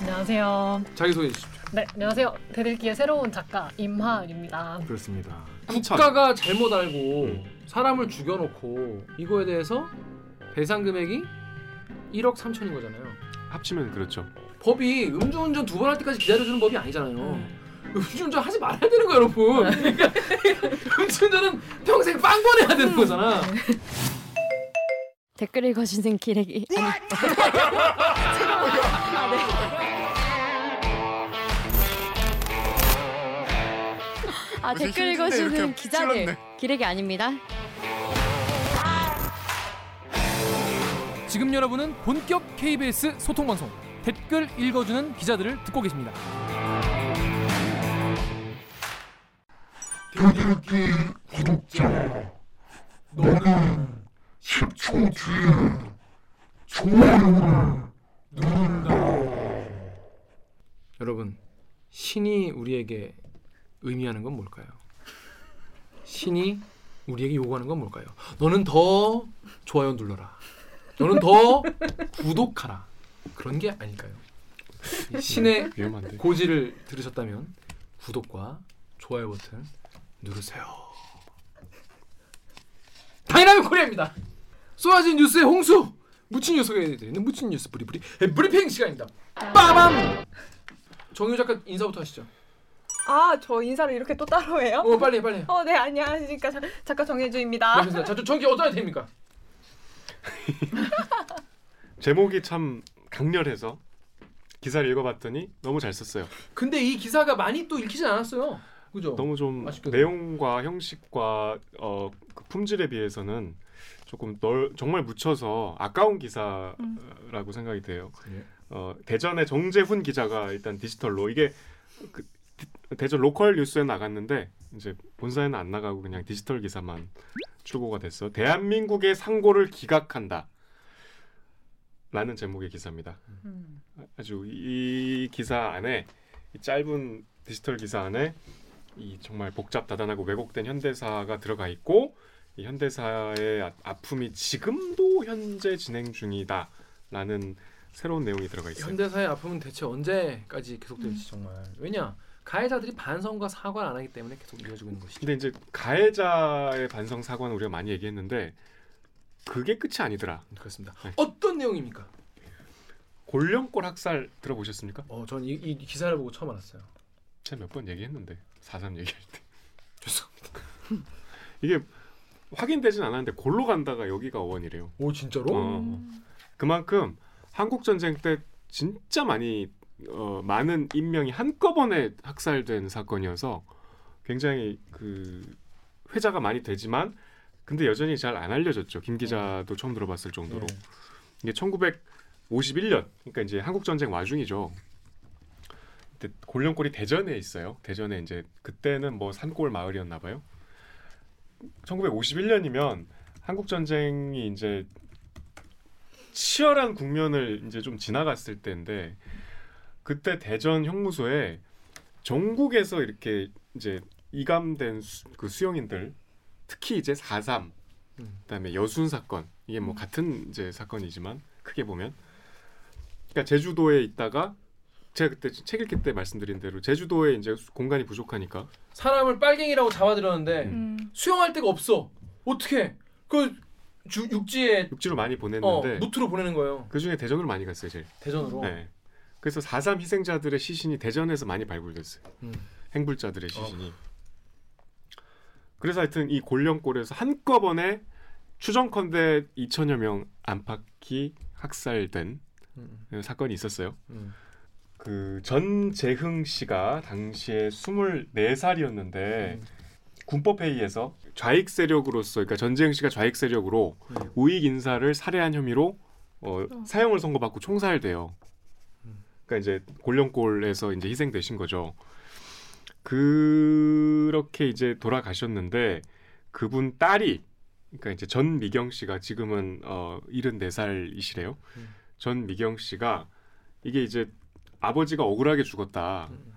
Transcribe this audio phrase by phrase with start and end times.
[0.00, 0.82] 안녕하세요.
[0.94, 1.50] 자기 소개 해 주십시오.
[1.72, 2.34] 네, 안녕하세요.
[2.52, 4.80] 대들기의 새로운 작가 임하은입니다.
[4.86, 5.44] 그렇습니다.
[5.66, 5.96] 한참.
[5.96, 7.44] 국가가 잘못 알고 음.
[7.66, 9.86] 사람을 죽여놓고 이거에 대해서
[10.54, 11.22] 배상 금액이
[12.14, 13.02] 1억 3천인 거잖아요.
[13.50, 14.26] 합치면 그렇죠.
[14.62, 17.40] 법이 음주운전 두 번 할 때까지 기다려주는 법이 아니잖아요.
[17.94, 19.70] 음주운전 하지 말아야 되는 거야, 여러분.
[19.70, 20.10] 그러니까
[21.02, 23.40] 음주운전은 평생 빵번 해야 되는 거잖아.
[25.36, 26.84] 댓글 읽어주는 기레기 아니
[29.16, 29.69] 아무
[34.76, 36.36] 슨 댓글 힘든데 읽어주는 기자들 찔렀네.
[36.58, 37.30] 기레기 아닙니다
[41.28, 43.70] 지금 여러분은 본격 KBS 소통 방송
[44.02, 46.12] 댓글 읽어주는 기자들을 듣고 계십니다.
[50.12, 50.92] 대들기
[51.30, 51.88] 구독자
[53.12, 54.04] 너는
[54.40, 55.90] 10초 뒤에
[56.66, 57.82] 좋아요를
[58.32, 58.94] 누른다
[61.00, 61.36] 여러분,
[61.90, 63.14] 신이 우리에게
[63.82, 64.66] 의미하는 건 뭘까요?
[66.04, 66.60] 신이
[67.06, 68.04] 우리에게 요구하는 건 뭘까요?
[68.38, 69.26] 너는 더
[69.64, 70.36] 좋아요 눌러라.
[70.98, 71.62] 너는 더
[72.18, 72.86] 구독하라.
[73.34, 74.12] 그런 게 아닐까요?
[75.16, 75.70] 이 신의.
[76.18, 77.54] 고지를 들으셨다면
[78.02, 78.58] 구독과
[78.98, 79.64] 좋아요 버튼
[80.22, 80.64] 누르세요.
[83.26, 84.14] Dynamic Korea입니다.
[84.76, 85.92] 쏟아진 뉴스의 홍수
[86.28, 88.00] 묻힌 뉴스 소개해드리는 묻힌 뉴스 브리브리
[88.34, 89.06] 브리핑 시간입니다.
[89.34, 90.24] 빠밤.
[91.12, 92.26] 정유 작가 인사부터 하시죠.
[93.06, 94.82] 아, 저 인사를 이렇게 또 따로 해요?
[94.84, 95.38] 어 빨리 해, 빨리.
[95.38, 95.44] 해.
[95.48, 96.50] 어, 네, 안녕하십니까.
[96.50, 97.78] 자- 작가 정혜주입니다.
[97.78, 98.04] 알겠습니다.
[98.06, 99.06] 자, 저 저기 어떤 됩니까?
[102.00, 103.78] 제목이 참 강렬해서
[104.60, 106.26] 기사를 읽어봤더니 너무 잘 썼어요.
[106.54, 108.60] 근데 이 기사가 많이 또 읽히지 않았어요.
[108.92, 109.14] 그죠?
[109.16, 109.96] 너무 좀 아쉽게도.
[109.96, 113.54] 내용과 형식과 어, 그 품질에 비해서는
[114.04, 118.12] 조금 널 정말 묻혀서 아까운 기사라고 생각이 돼요.
[118.30, 118.44] 예.
[118.70, 121.52] 어, 대전의 정재훈 기자가 일단 디지털로 이게
[122.12, 122.28] 그, 디-
[122.96, 127.08] 대전 로컬 뉴스에 나갔는데 이제 본사에는 안 나가고 그냥 디지털 기사만
[127.64, 128.30] 출고가 됐어.
[128.30, 130.48] 대한민국의 상고를 기각한다.
[132.12, 133.20] 라는 제목의 기사입니다.
[133.44, 133.82] 음.
[134.16, 136.06] 아주 이 기사 안에
[136.54, 138.34] 이 짧은 디지털 기사 안에
[138.96, 142.16] 이 정말 복잡다단하고 왜곡된 현대사가 들어가 있고
[142.56, 147.56] 이 현대사의 아, 아픔이 지금도 현재 진행 중이다라는
[147.92, 148.86] 새로운 내용이 들어가 있어요.
[148.86, 152.16] 현대사의 아픔은 대체 언제까지 계속될지 정말 왜냐
[152.54, 155.20] 가해자들이 반성과 사과를 안 하기 때문에 계속 이어지고 있는 것이죠.
[155.20, 158.52] 근데 이제 가해자의 반성 사과는 우리가 많이 얘기했는데
[159.46, 160.42] 그게 끝이 아니더라.
[160.58, 160.92] 그렇습니다.
[161.04, 161.12] 네.
[161.14, 162.08] 어떤 내용입니까?
[163.26, 165.04] 골령골 학살 들어보셨습니까?
[165.06, 166.82] 어, 전 이, 이 기사를 보고 처음 알았어요.
[167.44, 169.40] 제가 몇 번 얘기했는데 4.3 얘기할 때
[170.00, 170.60] 죄송합니다.
[171.62, 171.78] 이게
[172.56, 174.90] 확인되진 않았는데 골로 간다가 여기가 어원이래요.
[174.98, 175.46] 오 진짜로?
[175.50, 176.00] 어.
[176.56, 177.16] 그만큼
[177.52, 179.68] 한국 전쟁 때 진짜 많이
[180.08, 183.64] 어, 많은 인명이 한꺼번에 학살된 사건이어서
[184.24, 185.42] 굉장히 그
[186.14, 187.16] 회자가 많이 되지만
[187.64, 189.00] 근데 여전히 잘 안 알려졌죠.
[189.00, 190.74] 김 기자도 처음 들어봤을 정도로 네.
[191.44, 194.72] 이게 1951년 그러니까 이제 한국 전쟁 와중이죠.
[196.18, 197.76] 그때 골령골이 대전에 있어요.
[197.82, 200.42] 대전에 이제 그때는 뭐 산골 마을이었나 봐요.
[201.84, 203.06] 1951년이면
[203.40, 204.86] 한국 전쟁이 이제
[206.32, 209.16] 치열한 국면을 이제 좀 지나갔을 때인데
[210.02, 211.60] 그때 대전 형무소에
[212.22, 214.00] 전국에서 이렇게 이제
[214.32, 216.14] 이감된 수, 그 수용인들
[216.66, 217.70] 특히 이제 4.3
[218.20, 218.38] 음.
[218.42, 222.14] 그다음에 여순 사건 이게 뭐 같은 이제 사건이지만 크게 보면
[223.30, 224.54] 그러니까 제주도에 있다가
[225.14, 230.96] 제가 그때 책 읽기 때 말씀드린 대로 제주도에 이제 공간이 부족하니까 사람을 빨갱이라고 잡아들였는데 음.
[231.00, 231.10] 음.
[231.12, 232.10] 수용할 데가 없어.
[232.44, 232.94] 어떻게?
[233.28, 233.54] 그
[234.08, 236.86] 주, 육지에 육지로 많이 어, 보냈는데 무트로 보내는 거예요.
[236.88, 238.04] 그 중에 대전으로 많이 갔어요 제일.
[238.20, 238.60] 대전으로.
[238.62, 238.88] 네.
[239.40, 242.22] 그래서 4.3 희생자들의 시신이 대전에서 많이 발굴됐어요.
[242.42, 242.52] 음.
[242.94, 243.92] 행불자들의 시신이.
[245.78, 248.02] 그래서 하여튼 이 골령골에서 한꺼번에
[248.58, 252.40] 추정컨대 2천여 명 안팎이 학살된
[252.76, 253.96] 음, 사건이 있었어요.
[254.10, 254.34] 음.
[254.98, 259.14] 그 전재흥 씨가 당시에 24살이었는데
[259.54, 259.62] 음.
[260.26, 264.16] 군법회의에서 좌익 세력으로서 그러니까 전재흥 씨가 좌익 세력으로 음.
[264.34, 265.98] 우익 인사를 살해한 혐의로
[266.42, 268.34] 어, 사형을 선고받고 총살돼요.
[269.50, 269.50] 음.
[269.50, 271.94] 그러니까 이제 골령골에서 이제 희생되신 거죠.
[273.02, 276.02] 그렇게 이제 돌아가셨는데
[276.52, 277.42] 그분 딸이
[277.88, 281.56] 그러니까 이제 전 미경 씨가 지금은 어 74살이시래요.
[281.76, 281.94] 음.
[282.18, 283.26] 전 미경 씨가
[283.82, 284.30] 이게 이제
[284.80, 286.28] 아버지가 억울하게 죽었다.
[286.30, 286.54] 음.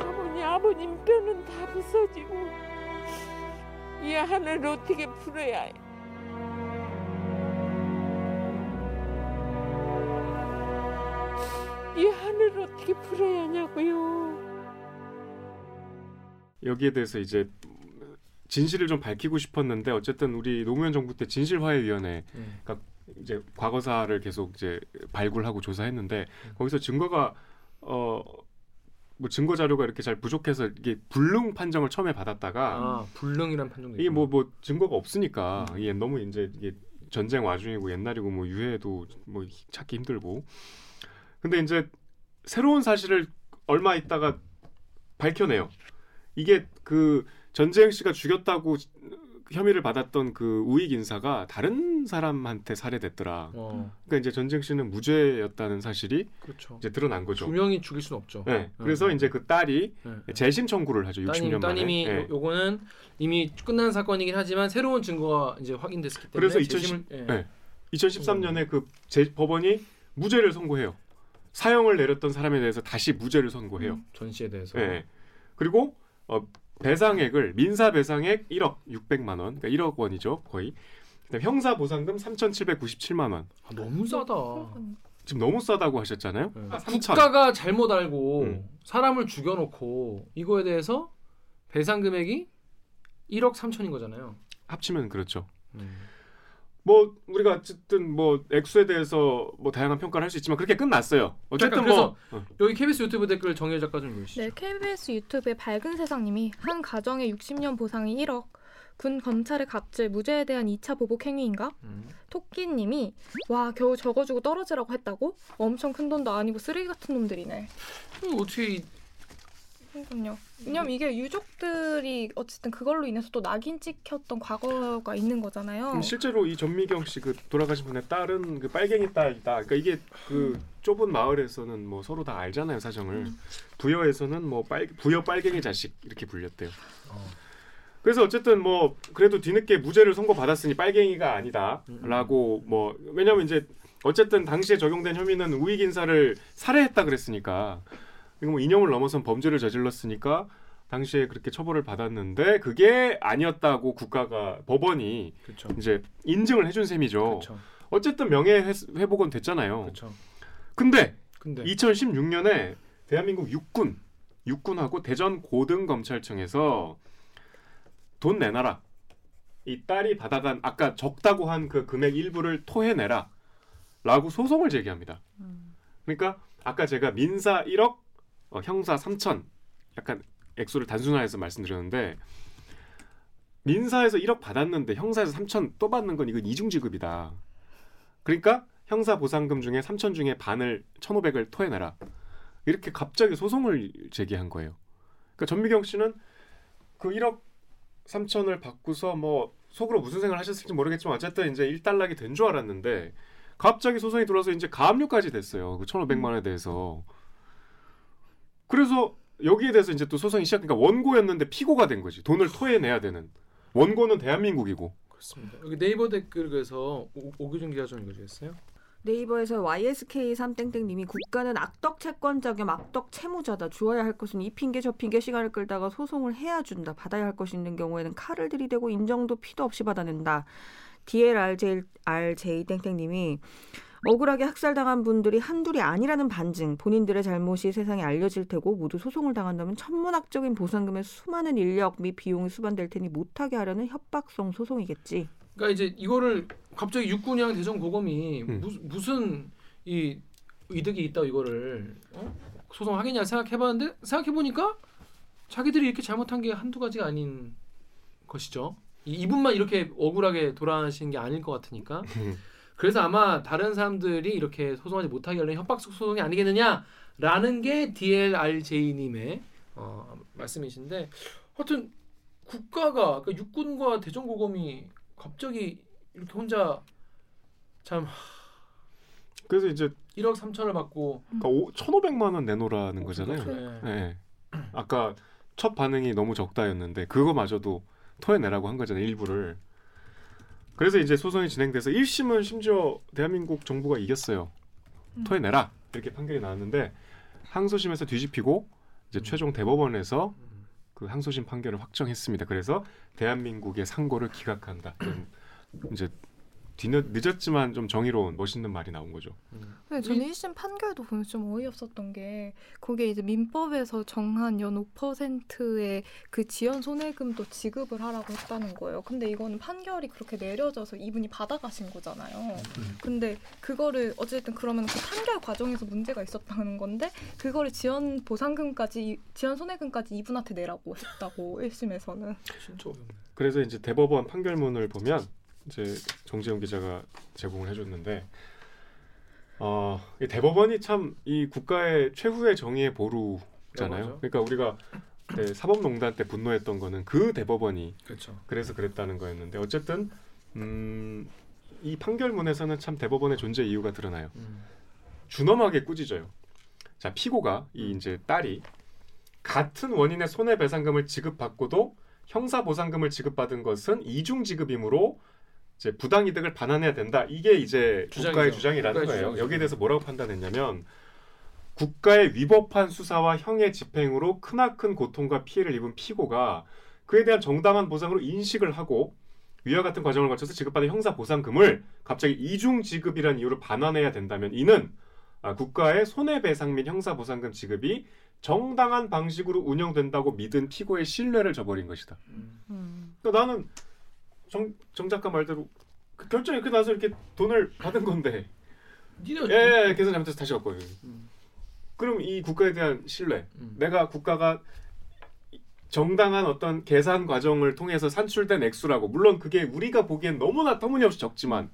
[0.00, 2.34] 아버님 아버님 뼈는 다 부서지고
[4.02, 5.87] 이 한을 어떻게 풀어야 해?
[11.98, 14.38] 이 하늘 어떻게 풀어야 하냐고요.
[16.62, 17.50] 여기에 대해서 이제
[18.48, 22.60] 진실을 좀 밝히고 싶었는데 어쨌든 우리 노무현 정부 때 진실화해위원회 음.
[23.20, 24.80] 이제 과거사를 계속 이제
[25.12, 27.34] 발굴하고 조사했는데 거기서 증거가
[27.80, 28.22] 어
[29.18, 34.08] 뭐 증거 자료가 이렇게 잘 부족해서 이게 불능 판정을 처음에 받았다가 아 불능이란 판정도 이게
[34.08, 36.72] 뭐뭐 증거가 없으니까 이게 너무 이제 이게
[37.10, 40.44] 전쟁 와중이고 옛날이고 뭐 유해도 뭐 찾기 힘들고
[41.40, 41.88] 근데 이제
[42.44, 43.26] 새로운 사실을
[43.66, 44.38] 얼마 있다가
[45.18, 45.68] 밝혀내요.
[46.36, 48.76] 이게 그 전재영 씨가 죽였다고
[49.50, 53.52] 혐의를 받았던 그 우익 인사가 다른 사람한테 살해됐더라.
[53.54, 56.76] 어 그러니까 이제 전재영 씨는 무죄였다는 사실이 그렇죠.
[56.78, 57.46] 이제 드러난 거죠.
[57.46, 58.44] 두 명이 죽일 수는 없죠.
[58.46, 58.70] 네.
[58.76, 59.12] 그래서 음.
[59.16, 59.94] 이제 그 딸이
[60.26, 60.34] 네.
[60.34, 61.22] 재심 청구를 하죠.
[61.22, 61.60] 60년 따님, 만에.
[61.60, 62.16] 따님이 네.
[62.18, 62.80] 요- 요거는
[63.18, 67.24] 이미 끝난 사건이긴 하지만 새로운 증거가 이제 확인됐기 때문에 그래서 재심을 2010 예.
[67.24, 67.46] 네.
[67.94, 69.80] 2013년에 그 제, 법원이
[70.14, 70.94] 무죄를 선고해요.
[71.58, 73.98] 사형을 내렸던 사람에 대해서 다시 무죄를 선고해요.
[74.12, 75.04] 전 씨에 대해서 예.
[75.56, 75.96] 그리고
[76.28, 76.46] 어,
[76.80, 80.72] 배상액을 민사 배상액 1억 600만 원, 그러니까 1억 원이죠, 거의.
[81.24, 83.48] 그다음 형사 보상금 3,797만 원.
[83.64, 84.34] 아, 너무 싸다.
[85.24, 86.52] 지금 너무 싸다고 하셨잖아요.
[86.54, 86.60] 예.
[86.70, 87.08] 아, 3천.
[87.08, 88.68] 국가가 잘못 알고 음.
[88.84, 91.12] 사람을 죽여놓고 이거에 대해서
[91.70, 92.46] 배상 금액이
[93.32, 94.36] 1억 3천인 거잖아요.
[94.68, 95.48] 합치면 그렇죠.
[95.74, 95.90] 음.
[96.82, 101.36] 뭐 우리가 어쨌든 뭐 액수에 대해서 뭐 다양한 평가를 할 수 있지만 그렇게 끝났어요.
[101.50, 102.44] 어쨌든 잠깐, 뭐 어.
[102.60, 104.40] 여기 KBS 유튜브 댓글 정혜 작가 좀 읽으시죠.
[104.42, 108.44] 네, KBS 유튜브의 밝은 세상님이 한 가정의 60년 보상이 1억,
[108.96, 111.70] 군 검찰의 갑질 무죄에 대한 2차 보복 행위인가?
[111.84, 112.08] 음.
[112.30, 113.14] 토끼님이
[113.48, 115.36] 와 겨우 저거 주고 떨어지라고 했다고?
[115.58, 117.68] 엄청 큰 돈도 아니고 쓰레기 같은 놈들이네.
[118.24, 118.84] 음, 어떻게 이-
[119.92, 120.38] 그러니까요.
[120.66, 125.92] 왜냐면 이게 유족들이 어쨌든 그걸로 인해서 또 낙인 찍혔던 과거가 있는 거잖아요.
[125.92, 129.62] 음, 실제로 이 전미경 씨 그 돌아가신 분의 딸은 그 빨갱이 딸이다.
[129.64, 129.98] 그러니까 이게
[130.28, 133.26] 그 좁은 마을에서는 뭐 서로 다 알잖아요 사정을.
[133.78, 136.68] 부여에서는 뭐 빨, 부여 빨갱이 자식 이렇게 불렸대요.
[137.10, 137.24] 어.
[138.02, 143.66] 그래서 어쨌든 뭐 그래도 뒤늦게 무죄를 선고 받았으니 빨갱이가 아니다라고 뭐 왜냐면 이제
[144.04, 147.80] 어쨌든 당시에 적용된 혐의는 우익 인사를 살해했다 그랬으니까
[148.42, 150.48] 이거 뭐 이념을 넘어선 범죄를 저질렀으니까
[150.88, 155.68] 당시에 그렇게 처벌을 받았는데 그게 아니었다고 국가가 법원이 그렇죠.
[155.76, 157.20] 이제 인증을 해준 셈이죠.
[157.40, 157.58] 그렇죠.
[157.90, 159.82] 어쨌든 명예 회- 회복은 됐잖아요.
[159.82, 160.12] 그렇죠.
[160.74, 162.76] 근데 근데 2016년에
[163.06, 163.98] 대한민국 육군
[164.46, 166.98] 육군하고 대전 고등검찰청에서
[168.20, 168.80] 돈 내놔라.
[169.66, 173.28] 이 딸이 받아간 아까 적다고 한 그 금액 일부를 토해내라.
[174.04, 175.20] 라고 소송을 제기합니다.
[176.04, 177.98] 그러니까 아까 제가 민사 1억,
[178.50, 179.44] 어, 형사 3천
[179.98, 180.22] 약간
[180.56, 182.16] 액수를 단순화해서 말씀드렸는데
[183.62, 187.32] 민사에서 1억 받았는데 형사에서 3천 또 받는 건 이건 이중 지급이다.
[188.22, 191.96] 그러니까 형사 보상금 중에 3천 중에 반을 1,500을 토해내라.
[192.66, 194.74] 이렇게 갑자기 소송을 제기한 거예요.
[195.36, 196.14] 그러니까 전미경 씨는
[196.98, 197.40] 그 1억
[198.06, 203.12] 3천을 받고서 뭐 속으로 무슨 생각을 하셨을지 모르겠지만 어쨌든 이제 일단락이 된 줄 알았는데
[203.58, 205.78] 갑자기 소송이 들어서 이제 가압류까지 됐어요.
[205.78, 207.04] 그 1,500만 원에 대해서.
[208.68, 210.62] 그래서 여기에 대해서 이제 또 소송이 시작.
[210.62, 212.22] 그러니까 원고였는데 피고가 된 거지.
[212.22, 213.30] 돈을 토해내야 되는.
[213.74, 214.92] 원고는 대한민국이고.
[215.08, 215.58] 그렇습니다.
[215.64, 218.52] 여기 네이버 댓글에서 오- 오규준 기자 좀 읽어주겠어요?
[219.02, 223.68] 네이버에서 YSK 3땡땡님이 국가는 악덕 채권자 겸 악덕 채무자다.
[223.70, 226.94] 주어야 할 것은 이 핑계 저 핑계 시간을 끌다가 소송을 해야 준다.
[226.94, 230.44] 받아야 할 것이 있는 경우에는 칼을 들이대고 인정도 피도 없이 받아낸다.
[231.06, 233.38] DLRJ RJ 땡땡님이
[234.06, 240.54] 억울하게 학살당한 분들이 한둘이 아니라는 반증, 본인들의 잘못이 세상에 알려질 테고 모두 소송을 당한다면 천문학적인
[240.54, 245.28] 보상금의 수많은 인력 및 비용이 수반될 테니 못하게 하려는 협박성 소송이겠지.
[245.54, 248.60] 그러니까 이제 이거를 갑자기 육군이랑 대전 고검이 음.
[248.60, 249.50] 무, 무슨
[249.84, 250.18] 이
[250.70, 252.36] 이득이 있다 이거를 어?
[252.72, 254.76] 소송하겠냐 생각해봤는데 생각해보니까
[255.48, 257.56] 자기들이 이렇게 잘못한 게 한두 가지가 아닌
[258.26, 258.76] 것이죠.
[259.04, 262.02] 이, 이분만 이렇게 억울하게 돌아가시는 게 아닐 것 같으니까.
[262.78, 269.42] 그래서 아마 다른 사람들이 이렇게 소송하지 못하게 하려는 협박 소송이 아니겠느냐라는 게 DLRJ님의
[269.74, 271.10] 어, 말씀이신데
[271.56, 271.92] 하여튼
[272.44, 275.82] 국가가 그러니까 육군과 대전고검이 갑자기
[276.14, 276.80] 이렇게 혼자
[277.82, 278.06] 참
[279.48, 283.44] 그래서 이제 1억 3천을 받고 그러니까 오, 1,500만 원 내놓으라는 거잖아요.
[283.44, 283.80] 네.
[283.82, 284.16] 네.
[284.72, 285.16] 아까
[285.56, 287.82] 첫 반응이 너무 적다였는데 그거마저도
[288.20, 289.58] 토해내라고 한 거잖아요 일부를.
[290.78, 294.52] 그래서 이제 소송이 진행돼서 1심은 심지어 대한민국 정부가 이겼어요.
[295.26, 296.92] 토해내라 이렇게 판결이 나왔는데
[297.48, 298.68] 항소심에서 뒤집히고
[299.10, 300.36] 이제 최종 대법원에서
[300.94, 302.44] 그 항소심 판결을 확정했습니다.
[302.44, 302.84] 그래서
[303.16, 304.94] 대한민국의 상고를 기각한다.
[305.90, 306.10] 이제
[306.78, 309.34] 뒤늦 늦었지만 좀 정의로운 멋있는 말이 나온 거죠.
[309.88, 316.46] 근데 저는 1심 판결도 보면 좀 어이없었던 게 거기에 이제 민법에서 정한 연 5%의 그
[316.46, 319.02] 지연 손해금도 지급을 하라고 했다는 거예요.
[319.02, 322.56] 근데 이거는 판결이 그렇게 내려져서 이분이 받아가신 거잖아요.
[323.02, 330.14] 근데 그거를 어쨌든 그러면 그 판결 과정에서 문제가 있었다는 건데 그거를 지연 보상금까지 지연 손해금까지
[330.14, 332.36] 이분한테 내라고 했다고 1심에서는.
[332.64, 333.08] 진짜 어렵네.
[333.34, 335.26] 그래서 이제 대법원 판결문을 보면
[335.68, 335.94] 이제
[336.24, 337.02] 정재영 기자가
[337.34, 338.26] 제공을 해줬는데
[339.60, 344.04] 어, 이 대법원이 참 이 국가의 최후의 정의의 보루잖아요.
[344.06, 344.16] 맞아.
[344.20, 344.78] 그러니까 우리가
[345.36, 348.38] 네, 사법농단 때 분노했던 거는 그 대법원이 그렇죠.
[348.46, 350.10] 그래서 그랬다는 거였는데 어쨌든
[350.56, 351.28] 음,
[351.82, 354.30] 이 판결문에서는 참 대법원의 존재 이유가 드러나요.
[354.36, 354.64] 음.
[355.28, 356.28] 준엄하게 꾸짖어요.
[356.98, 358.62] 자 피고가 이 이제 딸이
[359.42, 361.94] 같은 원인의 손해배상금을 지급받고도
[362.26, 365.20] 형사보상금을 지급받은 것은 이중 지급이므로
[365.78, 367.24] 이제 부당 이득을 반환해야 된다.
[367.28, 368.56] 이게 이제 국가의 주장이죠.
[368.56, 369.20] 주장이라는 국가의 거예요.
[369.20, 369.44] 주장이죠.
[369.44, 370.84] 여기에 대해서 뭐라고 판단했냐면
[371.74, 376.64] 국가의 위법한 수사와 형의 집행으로 크나큰 고통과 피해를 입은 피고가
[377.06, 379.14] 그에 대한 정당한 보상으로 인식을 하고
[379.64, 384.92] 위와 같은 과정을 거쳐서 지급받은 형사 보상금을 갑자기 이중 지급이라는 이유로 반환해야 된다면 이는
[385.40, 388.06] 아, 국가의 손해배상 및 형사 보상금 지급이
[388.40, 392.16] 정당한 방식으로 운영된다고 믿은 피고의 신뢰를 저버린 것이다.
[392.70, 393.14] 음.
[393.22, 393.68] 그러니까 나는
[394.48, 395.68] 정, 정 작가 말대로
[396.16, 398.46] 그 결정이 그 나서 이렇게 돈을 받은 건데
[399.22, 400.78] 니네 예, 예 계산 잘못해서 다시 갚고요.
[401.04, 401.28] 음.
[401.96, 403.74] 그럼 이 국가에 대한 신뢰, 음.
[403.78, 404.62] 내가 국가가
[405.88, 411.70] 정당한 어떤 계산 과정을 통해서 산출된 액수라고 물론 그게 우리가 보기엔 너무나 터무니없이 적지만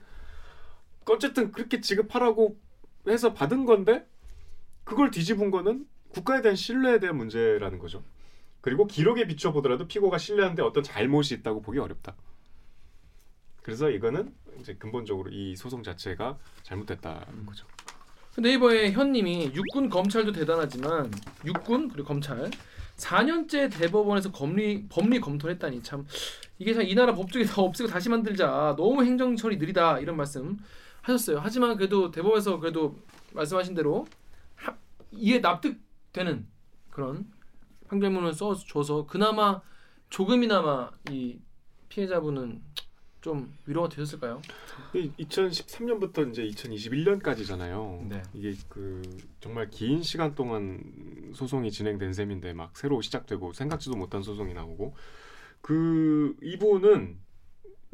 [1.07, 2.57] 어쨌든 그렇게 지급하라고
[3.09, 4.07] 해서 받은 건데
[4.85, 8.03] 그걸 뒤집은 거는 국가에 대한 신뢰에 대한 문제라는 거죠.
[8.61, 12.15] 그리고 기록에 비춰 보더라도 피고가 신뢰하는데 어떤 잘못이 있다고 보기 어렵다.
[13.65, 14.31] 그래서 이거는
[14.61, 17.67] 이제 근본적으로 이 소송 자체가 잘못됐다는 거죠.
[18.37, 21.11] 네이버의 현님이 육군 검찰도 대단하지만
[21.47, 22.51] 육군 그리고 검찰
[22.97, 26.07] 4년째 대법원에서 법리 법리 검토를 했다니 참
[26.59, 30.59] 이게 참 이 나라 법조계 다 없애고 다시 만들자 너무 행정 처리 느리다 이런 말씀
[31.01, 31.39] 하셨어요.
[31.43, 32.99] 하지만 그래도 대법원에서 그래도
[33.33, 34.07] 말씀하신 대로
[34.57, 34.77] 하,
[35.11, 36.47] 이해 납득되는
[36.91, 37.27] 그런
[37.89, 39.63] 판결문을 써줘서 그나마
[40.11, 41.39] 조금이나마 이
[41.89, 42.63] 피해자분은
[43.25, 44.43] 좀 위로가 되셨을까요?
[44.93, 48.07] 2013년부터 이제 2021년까지잖아요.
[48.07, 48.23] 네.
[48.35, 49.01] 이게 그
[49.41, 54.95] 정말 긴 시간 동안 소송이 진행된 셈인데 막 새로 시작되고 생각지도 못한 소송이 나오고
[55.63, 57.17] 그 이분은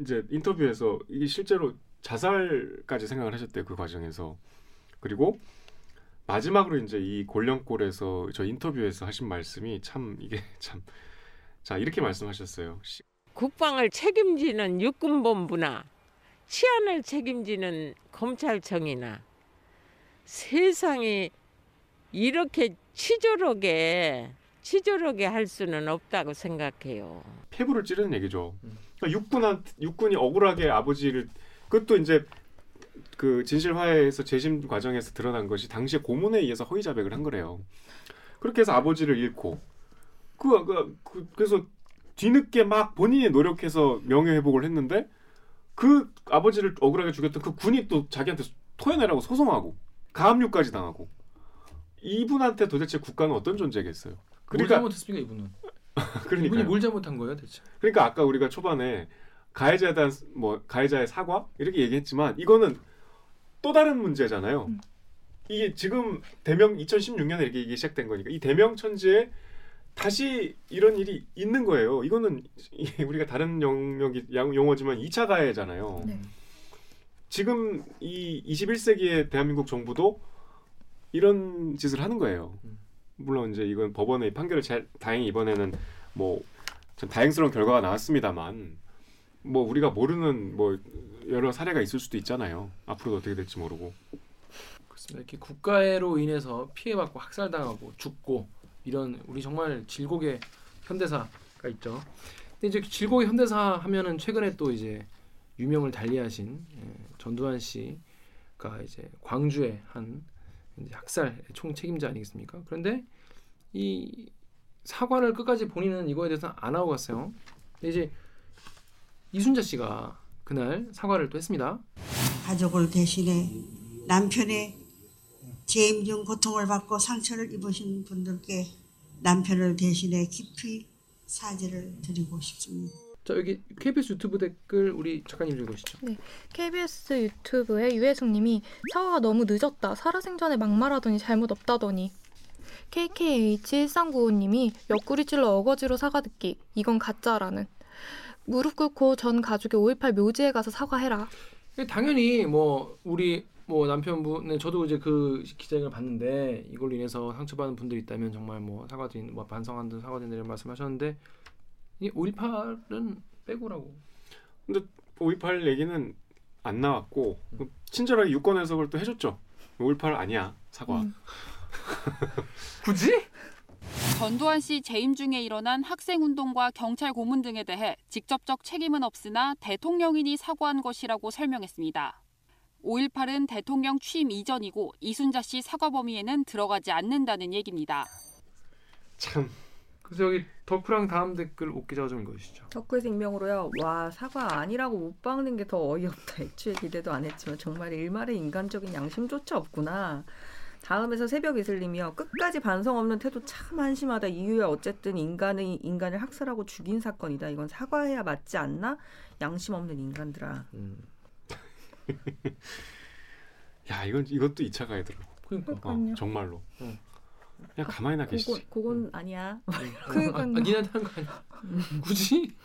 [0.01, 4.37] 이제 인터뷰에서 이게 실제로 자살까지 생각을 하셨대요 그 과정에서
[4.99, 5.39] 그리고
[6.27, 10.81] 마지막으로 이제 이 골령골에서 저 인터뷰에서 하신 말씀이 참 이게 참
[11.63, 12.79] 자 이렇게 말씀하셨어요.
[13.31, 15.83] 시- 국방을 책임지는 육군본부나
[16.47, 19.21] 치안을 책임지는 검찰청이나
[20.25, 21.29] 세상이
[22.11, 27.23] 이렇게 치졸하게 치졸하게 할 수는 없다고 생각해요.
[27.49, 28.53] 폐부를 찌르는 얘기죠.
[28.63, 28.77] 음.
[28.99, 31.29] 그러니까 육군한 육군이 억울하게 아버지를
[31.69, 32.25] 그것도 이제
[33.17, 37.59] 그 진실 화해에서 재심 과정에서 드러난 것이 당시에 고문에 의해서 허위 자백을 한 거래요.
[38.39, 39.59] 그렇게 해서 아버지를 잃고
[40.37, 41.65] 그, 그, 그 그래서
[42.21, 45.09] 뒤늦게 막 본인이 노력해서 명예 회복을 했는데
[45.73, 48.43] 그 아버지를 억울하게 죽였던 그 군이 또 자기한테
[48.77, 49.75] 토해내라고 소송하고
[50.13, 51.09] 가압류까지 당하고
[52.03, 54.13] 이분한테 도대체 국가는 어떤 존재겠어요?
[54.13, 55.49] 뭘 그러니까 잘못했습니까 이분은?
[56.27, 57.63] 이분이 그러니까 뭘 잘못한 거예요 대체?
[57.79, 59.07] 그러니까 아까 우리가 초반에
[59.53, 62.77] 가해자에 대한 뭐 가해자의 사과 이렇게 얘기했지만 이거는
[63.63, 64.65] 또 다른 문제잖아요.
[64.65, 64.79] 음.
[65.49, 69.31] 이게 지금 대명 2016년에 이렇게 이게 시작된 거니까 이 대명 천지에
[69.93, 72.03] 다시 이런 일이 있는 거예요.
[72.03, 76.03] 이거는 이- 우리가 다른 영역이 양- 용어지만 2차 가해잖아요.
[76.07, 76.19] 네.
[77.29, 80.19] 지금 이 21세기의 대한민국 정부도
[81.11, 82.57] 이런 짓을 하는 거예요.
[82.63, 82.77] 음.
[83.17, 85.73] 물론 이제 이건 법원의 판결을 잘 다행히 이번에는
[86.13, 88.77] 뭐좀 다행스러운 결과가 나왔습니다만
[89.43, 90.77] 뭐 우리가 모르는 뭐
[91.29, 92.71] 여러 사례가 있을 수도 있잖아요.
[92.85, 93.93] 앞으로도 어떻게 될지 모르고.
[94.87, 95.19] 그렇습니다.
[95.19, 98.47] 이렇게 국가로 인해서 피해받고 학살당하고 죽고
[98.83, 100.39] 이런 우리 정말 질곡의
[100.83, 101.29] 현대사가
[101.69, 102.01] 있죠.
[102.59, 105.05] 근데 이제 질곡의 현대사 하면은 최근에 또 이제
[105.59, 110.23] 유명을 달리하신 예, 전두환 씨가 이제 광주의 한
[110.91, 112.61] 학살 총 책임자 아니겠습니까?
[112.65, 113.03] 그런데
[113.73, 114.29] 이
[114.83, 117.33] 사과를 끝까지 본인은 이거에 대해서 안 하고 갔어요.
[117.73, 118.11] 근데 이제
[119.31, 121.79] 이순자 씨가 그날 사과를 또 했습니다.
[122.45, 123.49] 가족을 대신해
[124.07, 124.80] 남편의
[125.71, 128.67] 재임 중 고통을 받고 상처를 입으신 분들께
[129.21, 130.85] 남편을 대신해 깊이
[131.27, 132.93] 사죄를 드리고 싶습니다.
[133.23, 135.99] 자 여기 KBS 유튜브 댓글 우리 작가님 읽으시죠.
[136.51, 139.95] KBS 유튜브의 유혜숙님이 사과가 너무 늦었다.
[139.95, 142.11] 살아생전에 막말하더니 잘못 없다더니.
[142.91, 146.57] KKH1395님이 옆구리 찔러 어거지로 사과 듣기.
[146.75, 147.65] 이건 가짜라는.
[148.43, 151.29] 무릎 꿇고 전 가족의 5.18 묘지에 가서 사과해라.
[151.87, 158.33] 당연히 뭐 우리 뭐 남편분은 저도 이제 그 기자회견을 봤는데 이걸로 인해서 상처받은 분들이 있다면
[158.33, 161.17] 정말 뭐 사과드린 뭐 반성한다 사과드린다는 말씀하셨는데
[162.01, 163.95] 이 5.18은 빼고라고.
[164.67, 166.15] 5.18 얘기는
[166.63, 169.39] 안 나왔고 그 친절하게 유권 해석을 또 해줬죠.
[169.77, 171.01] 5.18 아니야 사과.
[171.01, 171.15] 음.
[172.83, 173.25] 굳이?
[174.19, 180.35] 전두환 씨 재임 중에 일어난 학생 운동과 경찰 고문 등에 대해 직접적 책임은 없으나 대통령인이
[180.37, 182.20] 사과한 것이라고 설명했습니다.
[182.83, 188.05] 5.18은 대통령 취임 이전이고 이순자 씨 사과 범위에는 들어가지 않는다는 얘기입니다.
[189.17, 189.49] 참
[190.03, 192.65] 그래서 여기 덕후랑 다음 댓글 옥 기자가 좀 읽으시죠.
[192.69, 193.71] 덕후의 생명으로요.
[193.81, 196.43] 와 사과 아니라고 못 박는 게 더 어이없다.
[196.43, 200.25] 애초에 기대도 안 했지만 정말 일말의 인간적인 양심조차 없구나.
[200.81, 202.15] 다음에서 새벽 이슬님이요.
[202.15, 204.27] 끝까지 반성 없는 태도 참 한심하다.
[204.27, 207.49] 이유야 어쨌든 인간의 인간을 학살하고 죽인 사건이다.
[207.49, 208.97] 이건 사과해야 맞지 않나?
[209.39, 210.65] 양심 없는 인간들아.
[210.73, 210.97] 음.
[213.91, 215.35] 야 이건 이것도 2차 가야더라고.
[215.47, 215.89] 그러니까.
[215.89, 216.13] 어.
[216.17, 216.61] 정말로.
[216.79, 216.97] 어.
[217.75, 218.67] 그냥 가만히나 계시지.
[218.69, 219.59] 그건, 그건 아니야.
[219.65, 219.71] 아,
[220.07, 220.35] 그러니까요.
[220.35, 221.43] 아, 니네한테 하는 거 아니야?
[222.01, 222.55] 굳이?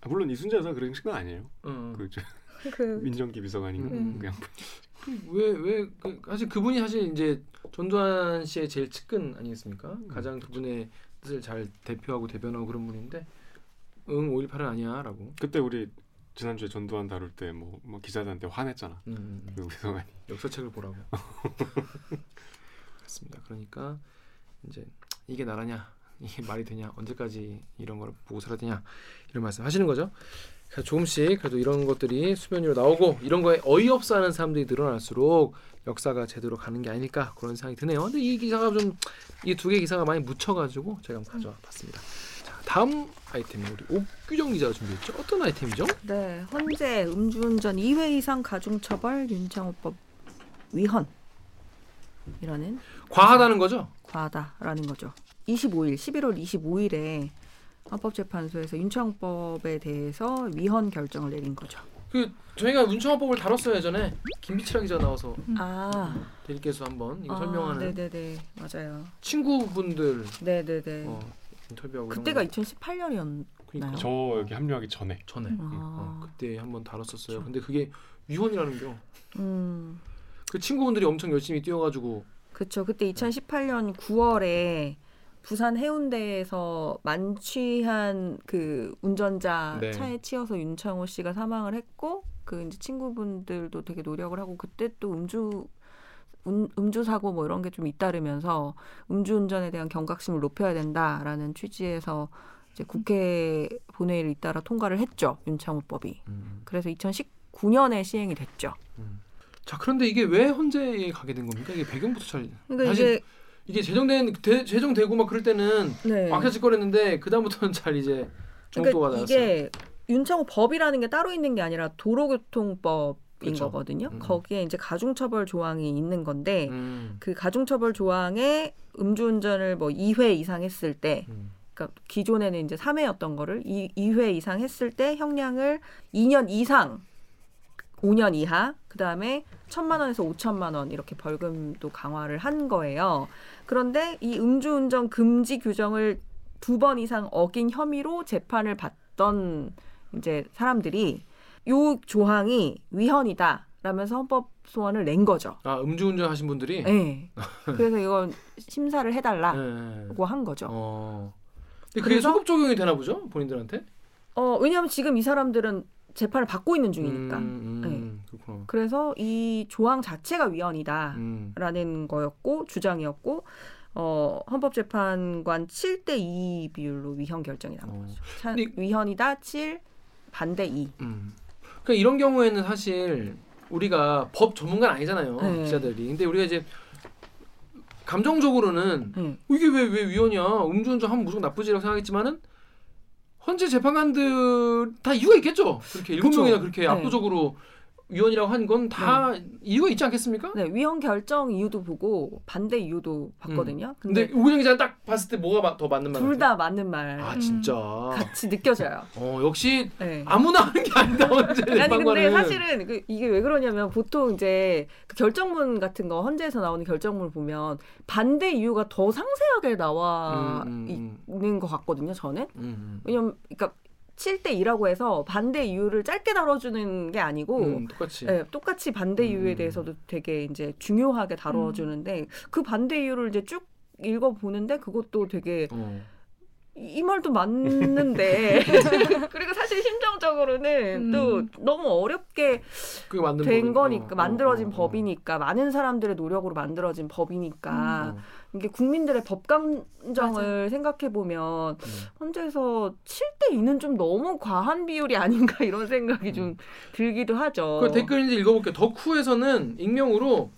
[0.00, 1.50] 아, 물론 이순자 여사 그런 건 아니에요.
[1.62, 1.94] 어.
[1.96, 2.20] 그 저,
[2.72, 4.18] 그 민정기 비서관인가 음.
[4.18, 4.34] 그냥
[5.28, 9.92] 왜왜 그, 사실 그분이 사실 이제 전두환 씨의 제일 측근 아니겠습니까?
[9.92, 10.08] 음.
[10.08, 10.88] 가장 그분의
[11.20, 13.26] 뜻을 잘 대표하고 대변하고 그런 분인데
[14.10, 15.32] 응 5.18은 아니야라고.
[15.40, 15.88] 그때 우리
[16.34, 19.00] 지난주에 전두환 다룰 때뭐 뭐 기자들한테 화냈잖아.
[19.06, 19.46] 음.
[19.54, 20.04] 그 비서관이.
[20.30, 20.96] 역사책을 보라고.
[22.98, 23.40] 그렇습니다.
[23.44, 23.98] 그러니까
[24.68, 24.84] 이제
[25.28, 28.82] 이게 나라냐 이게 말이 되냐 언제까지 이런 걸 보고 살아야 되냐
[29.30, 30.10] 이런 말씀 하시는 거죠.
[30.68, 35.54] 그래서 조금씩 그래도 이런 것들이 수면 위로 나오고 이런 거에 어이없어 하는 사람들이 늘어날수록
[35.86, 38.02] 역사가 제대로 가는 게 아닐까 그런 생각이 드네요.
[38.04, 38.96] 근데 이 기사가 좀
[39.46, 42.00] 이 두 개 기사가 많이 묻혀가지고 제가 한번 가져와 봤습니다.
[42.64, 45.14] 자 다음 아이템 우리 옥규정 기자가 준비했죠.
[45.18, 45.86] 어떤 아이템이죠?
[46.02, 49.94] 네, 헌재 음주운전 2회 이상 가중처벌 윤창호법
[50.72, 51.06] 위헌
[52.40, 52.78] 이라는
[53.10, 53.88] 과하다는 거죠?
[54.04, 55.12] 과하다라는 거죠.
[55.48, 57.28] 25일 11월 25일에
[57.90, 61.78] 헌법재판소에서 윤창호법에 대해서 위헌 결정을 내린 거죠.
[62.10, 66.14] 그 저희가 문청화법을 다뤘어요 예전에 김비치라 기자 나와서 아,
[66.46, 69.04] 대리께서 한번 이거 아, 설명하는 네네네 맞아요.
[69.20, 71.04] 친구분들 네네네.
[71.08, 71.18] 어,
[71.74, 72.62] 인터뷰하고 그때가 이런 거.
[72.62, 73.44] 2018년이었나요?
[73.66, 74.08] 그러니까 저
[74.38, 75.18] 여기 합류하기 전에.
[75.26, 75.56] 전에 아.
[75.60, 77.42] 어, 그때 한번 다뤘었어요.
[77.42, 77.90] 근데 그게
[78.28, 78.94] 위헌이라는 겨.
[79.38, 80.00] 음,
[80.50, 82.84] 그 친구분들이 엄청 열심히 뛰어가지고 그렇죠.
[82.84, 84.96] 그때 2018년 9월에
[85.42, 89.92] 부산 해운대에서 만취한 그 운전자 네.
[89.92, 95.66] 차에 치여서 윤창호 씨가 사망을 했고 그 이제 친구분들도 되게 노력을 하고 그때 또 음주
[96.46, 98.74] 음, 음주 사고 뭐 이런 게 좀 잇따르면서
[99.10, 102.28] 음주운전에 대한 경각심을 높여야 된다라는 취지에서
[102.72, 106.22] 이제 국회 본회의를 잇따라 통과를 했죠 윤창호법이.
[106.28, 106.60] 음.
[106.64, 108.74] 그래서 2019년에 시행이 됐죠.
[109.64, 111.72] 자 그런데 이게 왜 헌재에 가게 된 겁니까?
[111.72, 113.24] 이게 배경부터 잘 그러니까 사실 이게
[113.66, 116.28] 이게 제정된 대, 제정되고 막 그럴 때는 네.
[116.28, 118.28] 막혀질거렸는데 그 다음부터는 잘 이제
[118.72, 119.22] 정도가 그러니까 나왔어요.
[119.24, 119.70] 이게
[120.10, 123.64] 윤창호 법이라는 게 따로 있는 게 아니라 도로교통법인 그렇죠.
[123.70, 124.08] 거거든요.
[124.12, 124.18] 음.
[124.18, 127.16] 거기에 이제 가중처벌 조항이 있는 건데 음.
[127.20, 131.50] 그 가중처벌 조항에 음주운전을 뭐 2회 이상 했을 때 음.
[131.74, 135.80] 그러니까 기존에는 이제 3회였던 거를 2, 2회 이상 했을 때 형량을
[136.14, 137.00] 2년 이상
[138.02, 143.28] 5년 이하 그 다음에 천만 원에서 5천만 원 이렇게 벌금도 강화를 한 거예요.
[143.66, 146.20] 그런데 이 음주운전 금지 규정을
[146.60, 149.72] 두 번 이상 어긴 혐의로 재판을 받던
[150.16, 151.22] 이제 사람들이
[151.68, 153.66] 요 조항이 위헌이다.
[153.82, 155.58] 라면서 헌법 소원을 낸 거죠.
[155.62, 157.30] 아 음주운전 하신 분들이 네.
[157.66, 160.24] 그래서 이건 심사를 해달라고 네.
[160.24, 160.68] 한 거죠.
[160.70, 161.34] 어.
[161.92, 163.84] 근데 그게 그래서- 소급 적용이 되나 보죠 본인들한테?
[164.36, 167.36] 어, 왜냐하면 지금 이 사람들은 재판을 받고 있는 중이니까.
[167.38, 167.88] 음, 네.
[167.88, 168.64] 음, 그렇구나.
[168.66, 171.14] 그래서 이 조항 자체가 위헌이다라는
[171.76, 172.08] 음.
[172.08, 173.44] 거였고 주장이었고
[173.96, 178.14] 어, 헌법재판관 7대 2 비율로 위헌 결정이 난 거죠.
[178.40, 179.80] 차, 근데- 위헌이다 7
[180.32, 180.90] 반대 2.
[181.02, 181.32] 음.
[181.84, 183.36] 그러니까 이런 경우에는 사실
[183.70, 185.64] 우리가 법 전문가는 아니잖아요 네.
[185.64, 186.06] 기자들이.
[186.08, 186.64] 근데 우리가 이제
[188.06, 189.22] 감정적으로는 네.
[189.22, 190.42] 어, 이게 왜 왜 위헌이야?
[190.64, 192.40] 음주운전 하면 무조건 나쁘지라고 생각했지만은
[193.46, 195.80] 헌재 재판관들 다 이유가 있겠죠.
[195.92, 196.30] 그렇게 일곱.
[196.34, 196.86] 명이나 그렇게 네.
[196.86, 197.56] 압도적으로
[198.14, 200.52] 위원이라고 한 건 다 이유가 있지 않겠습니까?
[200.54, 203.94] 네, 위헌 결정 이유도 보고 반대 이유도 봤거든요.
[203.98, 206.22] 근데 우경 기자 딱 봤을 때 뭐가 마- 더 맞는 말?
[206.22, 207.74] 둘 다 맞는 말 아 진짜.
[208.14, 209.02] 같이 느껴져요.
[209.16, 210.22] 어 역시 네.
[210.26, 212.30] 아무나 하는 게 아니다 언제 아니 근데.
[212.30, 217.78] 사실은 그 이게 왜 그러냐면 보통 이제 그 결정문 같은 거 헌재에서 나오는 결정문을 보면
[218.06, 222.12] 반대 이유가 더 상세하게 나와 음, 음, 있는 것 같거든요.
[222.12, 223.72] 저는 음, 왜냐면 그러니까
[224.16, 228.26] 7대 2라고 해서 반대 이유를 짧게 다뤄주는 게 아니고 음, 똑같이.
[228.26, 233.66] 네, 똑같이 반대 이유에 대해서도 되게 이제 중요하게 다뤄주는데 그 반대 이유를 이제 쭉
[234.02, 236.00] 읽어 보는데 그것도 되게 어.
[236.76, 238.64] 이, 이 말도 맞는데
[239.30, 242.62] 그리고 사실 심정적으로는 또 너무 어렵게
[243.10, 243.72] 된 법이니까.
[243.72, 244.76] 거니까 만들어진 어, 어, 어.
[244.76, 248.22] 법이니까 많은 사람들의 노력으로 만들어진 법이니까 음.
[248.54, 251.76] 이게 국민들의 법 감정을 생각해 보면 음.
[252.20, 256.56] 헌재에서 7대 2는 좀 너무 과한 비율이 아닌가 이런 생각이 좀
[256.92, 257.80] 들기도 하죠.
[257.82, 258.72] 그 댓글 이제 읽어볼게요.
[258.72, 260.50] 덕후에서는 익명으로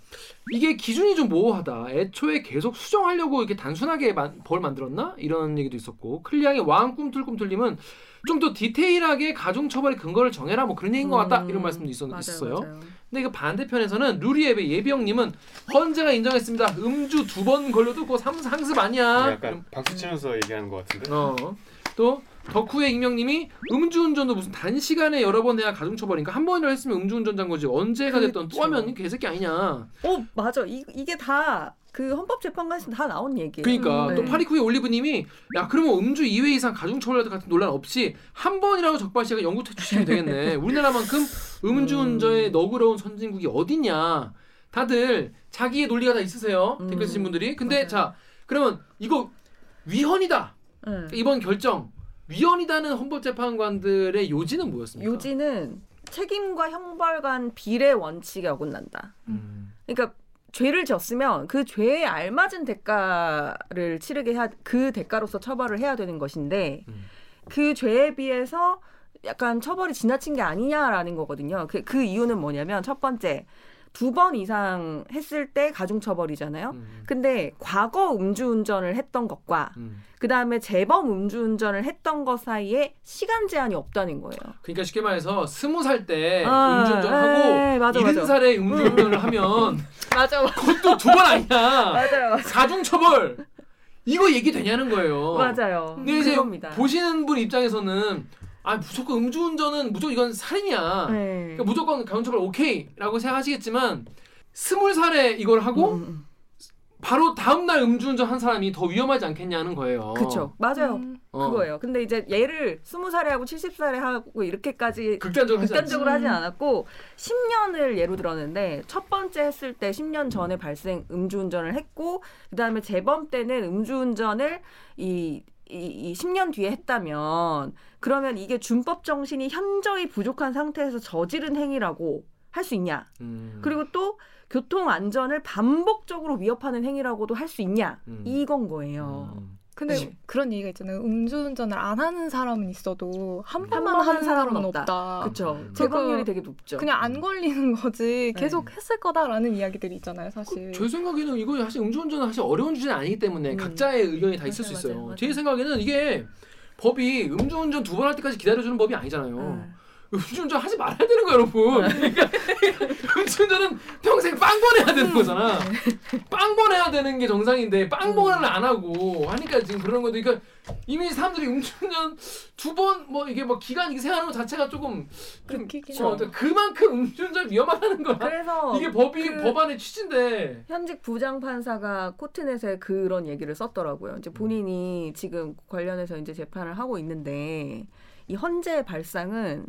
[0.52, 1.86] 이게 기준이 좀 모호하다.
[1.88, 5.14] 애초에 계속 수정하려고 이렇게 단순하게 만- 벌 만들었나?
[5.16, 7.78] 이런 얘기도 있었고 클리앙의 왕 꿈틀꿈틀님은
[8.26, 12.04] 좀 더 디테일하게 가중 처벌의 근거를 정해라 뭐 그런 얘기인 것 같다 이런 말씀도 있었,
[12.06, 12.54] 음, 맞아요, 있었어요.
[12.60, 12.80] 맞아요.
[13.10, 15.32] 근데 이거 반대편에서는 루리앱의 예비형님은
[15.72, 16.74] 헌재가 인정했습니다.
[16.78, 19.30] 음주 두 번 걸려도 그거 삼- 상습 아니야.
[19.32, 21.10] 약간 박수 치면서 얘기하는 것 같은데.
[21.12, 21.36] 어.
[21.94, 27.66] 또 덕후의 익명님이 음주운전도 무슨 단시간에 여러 번 해야 가중처벌인가 한 번이라 했으면 음주운전자인 거지
[27.66, 33.38] 언제가 됐던 또 하면 개새끼 아니냐 어 맞아 이, 이게 다 그 헌법재판관에서 다 나온
[33.38, 33.62] 얘기예요.
[33.62, 34.28] 그러니까 음, 또 네.
[34.30, 39.64] 파리쿠의 올리브님이 야 그러면 음주 2회 이상 가중처벌 같은 논란 없이 한 번이라도 적발시가 영구
[39.64, 41.24] 퇴출시키면 되겠네 우리나라만큼
[41.64, 44.34] 음주운전에 너그러운 선진국이 어딨냐
[44.70, 46.90] 다들 자기의 논리가 다 있으세요 음.
[46.90, 49.30] 댓글 쓰신 분들이 근데 자 그러면 이거
[49.86, 50.54] 위헌이다
[50.88, 51.08] 음.
[51.14, 51.90] 이번 결정
[52.28, 55.10] 위헌이다는 헌법재판관들의 요지는 뭐였습니까?
[55.10, 55.80] 요지는
[56.10, 59.14] 책임과 형벌 간 비례 원칙에 어긋난다.
[59.28, 59.72] 음.
[59.86, 60.14] 그러니까
[60.56, 67.04] 죄를 졌으면 그 죄에 알맞은 대가를 치르게 해야 그 대가로서 처벌을 해야 되는 것인데 음.
[67.50, 68.80] 그 죄에 비해서
[69.26, 71.66] 약간 처벌이 지나친 게 아니냐라는 거거든요.
[71.66, 73.44] 그, 그 이유는 뭐냐면 첫 번째
[73.92, 76.70] 두 번 이상 했을 때 가중 처벌이잖아요.
[76.70, 77.02] 음.
[77.06, 79.72] 근데 과거 음주운전을 했던 것과
[80.18, 84.38] 그 다음에 재범 음주운전을 했던 것 사이에 시간 제한이 없다는 거예요.
[84.62, 88.26] 그러니까 쉽게 말해서 스무 살때 아, 음주운전 하고 에이, 맞아, 이른 맞아.
[88.26, 89.78] 살에 음주운전을 하면
[90.14, 90.42] 맞아.
[90.44, 91.46] 그것도 두 번 아니야.
[91.48, 92.30] 맞아요.
[92.30, 92.36] 맞아요.
[92.44, 93.46] 가중처벌
[94.04, 95.34] 이거 얘기 되냐는 거예요.
[95.34, 95.94] 맞아요.
[95.96, 96.68] 근데 이제 그겁니다.
[96.70, 98.26] 보시는 분 입장에서는
[98.66, 101.06] 아 무조건 음주운전은 무조건 이건 살인이야.
[101.12, 101.40] 네.
[101.42, 104.06] 그러니까 무조건 가중처벌 오케이라고 생각하시겠지만
[104.52, 106.26] 스물 살에 이걸 하고 음,
[107.00, 110.14] 바로 다음 날 음주운전 한 사람이 더 위험하지 않겠냐는 거예요.
[110.14, 110.54] 그쵸.
[110.58, 111.00] 맞아요.
[111.30, 111.50] 어.
[111.50, 111.78] 그거예요.
[111.78, 116.10] 근데 이제 얘를 스무 살에 하고 칠십 살에 하고 이렇게까지 극단적으로 하지 극단적으로.
[116.10, 122.80] 하진 않았고 10년을 예로 들었는데 첫 번째 했을 때 10년 전에 발생 음주운전을 했고 그다음에
[122.80, 124.60] 재범 때는 음주운전을
[124.96, 132.24] 이 이, 이 10년 뒤에 했다면 그러면 이게 준법 정신이 현저히 부족한 상태에서 저지른 행위라고
[132.50, 133.04] 할 수 있냐?
[133.20, 133.60] 음.
[133.62, 138.00] 그리고 또 교통 안전을 반복적으로 위협하는 행위라고도 할 수 있냐?
[138.08, 138.22] 음.
[138.24, 139.42] 이건 거예요.
[139.76, 140.16] 근데 네.
[140.24, 141.00] 그런 얘기가 있잖아요.
[141.02, 145.20] 음주운전을 안 하는 사람은 있어도 한한 번만 번 하는 사람은 없다.
[145.24, 145.52] 그렇죠.
[145.52, 145.74] 음.
[145.74, 146.78] 재범률이 그거 되게 높죠.
[146.78, 150.72] 그냥 안 걸리는 거지 계속 했을 거다라는 이야기들이 있잖아요, 사실.
[150.72, 154.72] 제 생각에는 이거 사실 음주운전은 사실 어려운 주제는 아니기 때문에 각자의 의견이 다 있을 수
[154.72, 154.94] 있어요.
[154.94, 155.02] 음.
[155.02, 156.24] 맞아요, 제 생각에는 이게
[156.78, 159.36] 법이 음주운전 두 번 할 때까지 기다려주는 법이 아니잖아요.
[159.36, 159.68] 네.
[160.14, 161.86] 음주운전 하지 말아야 되는 거야, 여러분.
[161.86, 162.30] 그러니까
[163.18, 165.58] 음주운전은 평생 빵번 해야 되는 거잖아.
[166.30, 170.44] 빵번 해야 되는 게 정상인데 빵번을 안 하고 하니까 지금 그러는 건데, 그러니까
[170.86, 172.16] 이미 사람들이 음주운전
[172.56, 175.06] 두 번 뭐 이게 뭐 기간 이게 생각하는 것 자체가 조금
[175.48, 175.66] 좀
[176.04, 178.18] 어, 그만큼 음주운전 위험하다는 거야.
[178.18, 180.64] 그래서 이게 법이 그- 법안의 취지인데.
[180.66, 184.16] 현직 부장 판사가 코트넷에 그런 얘기를 썼더라고요.
[184.18, 187.86] 이제 본인이 지금 관련해서 이제 재판을 하고 있는데
[188.28, 189.66] 이 헌재 발상은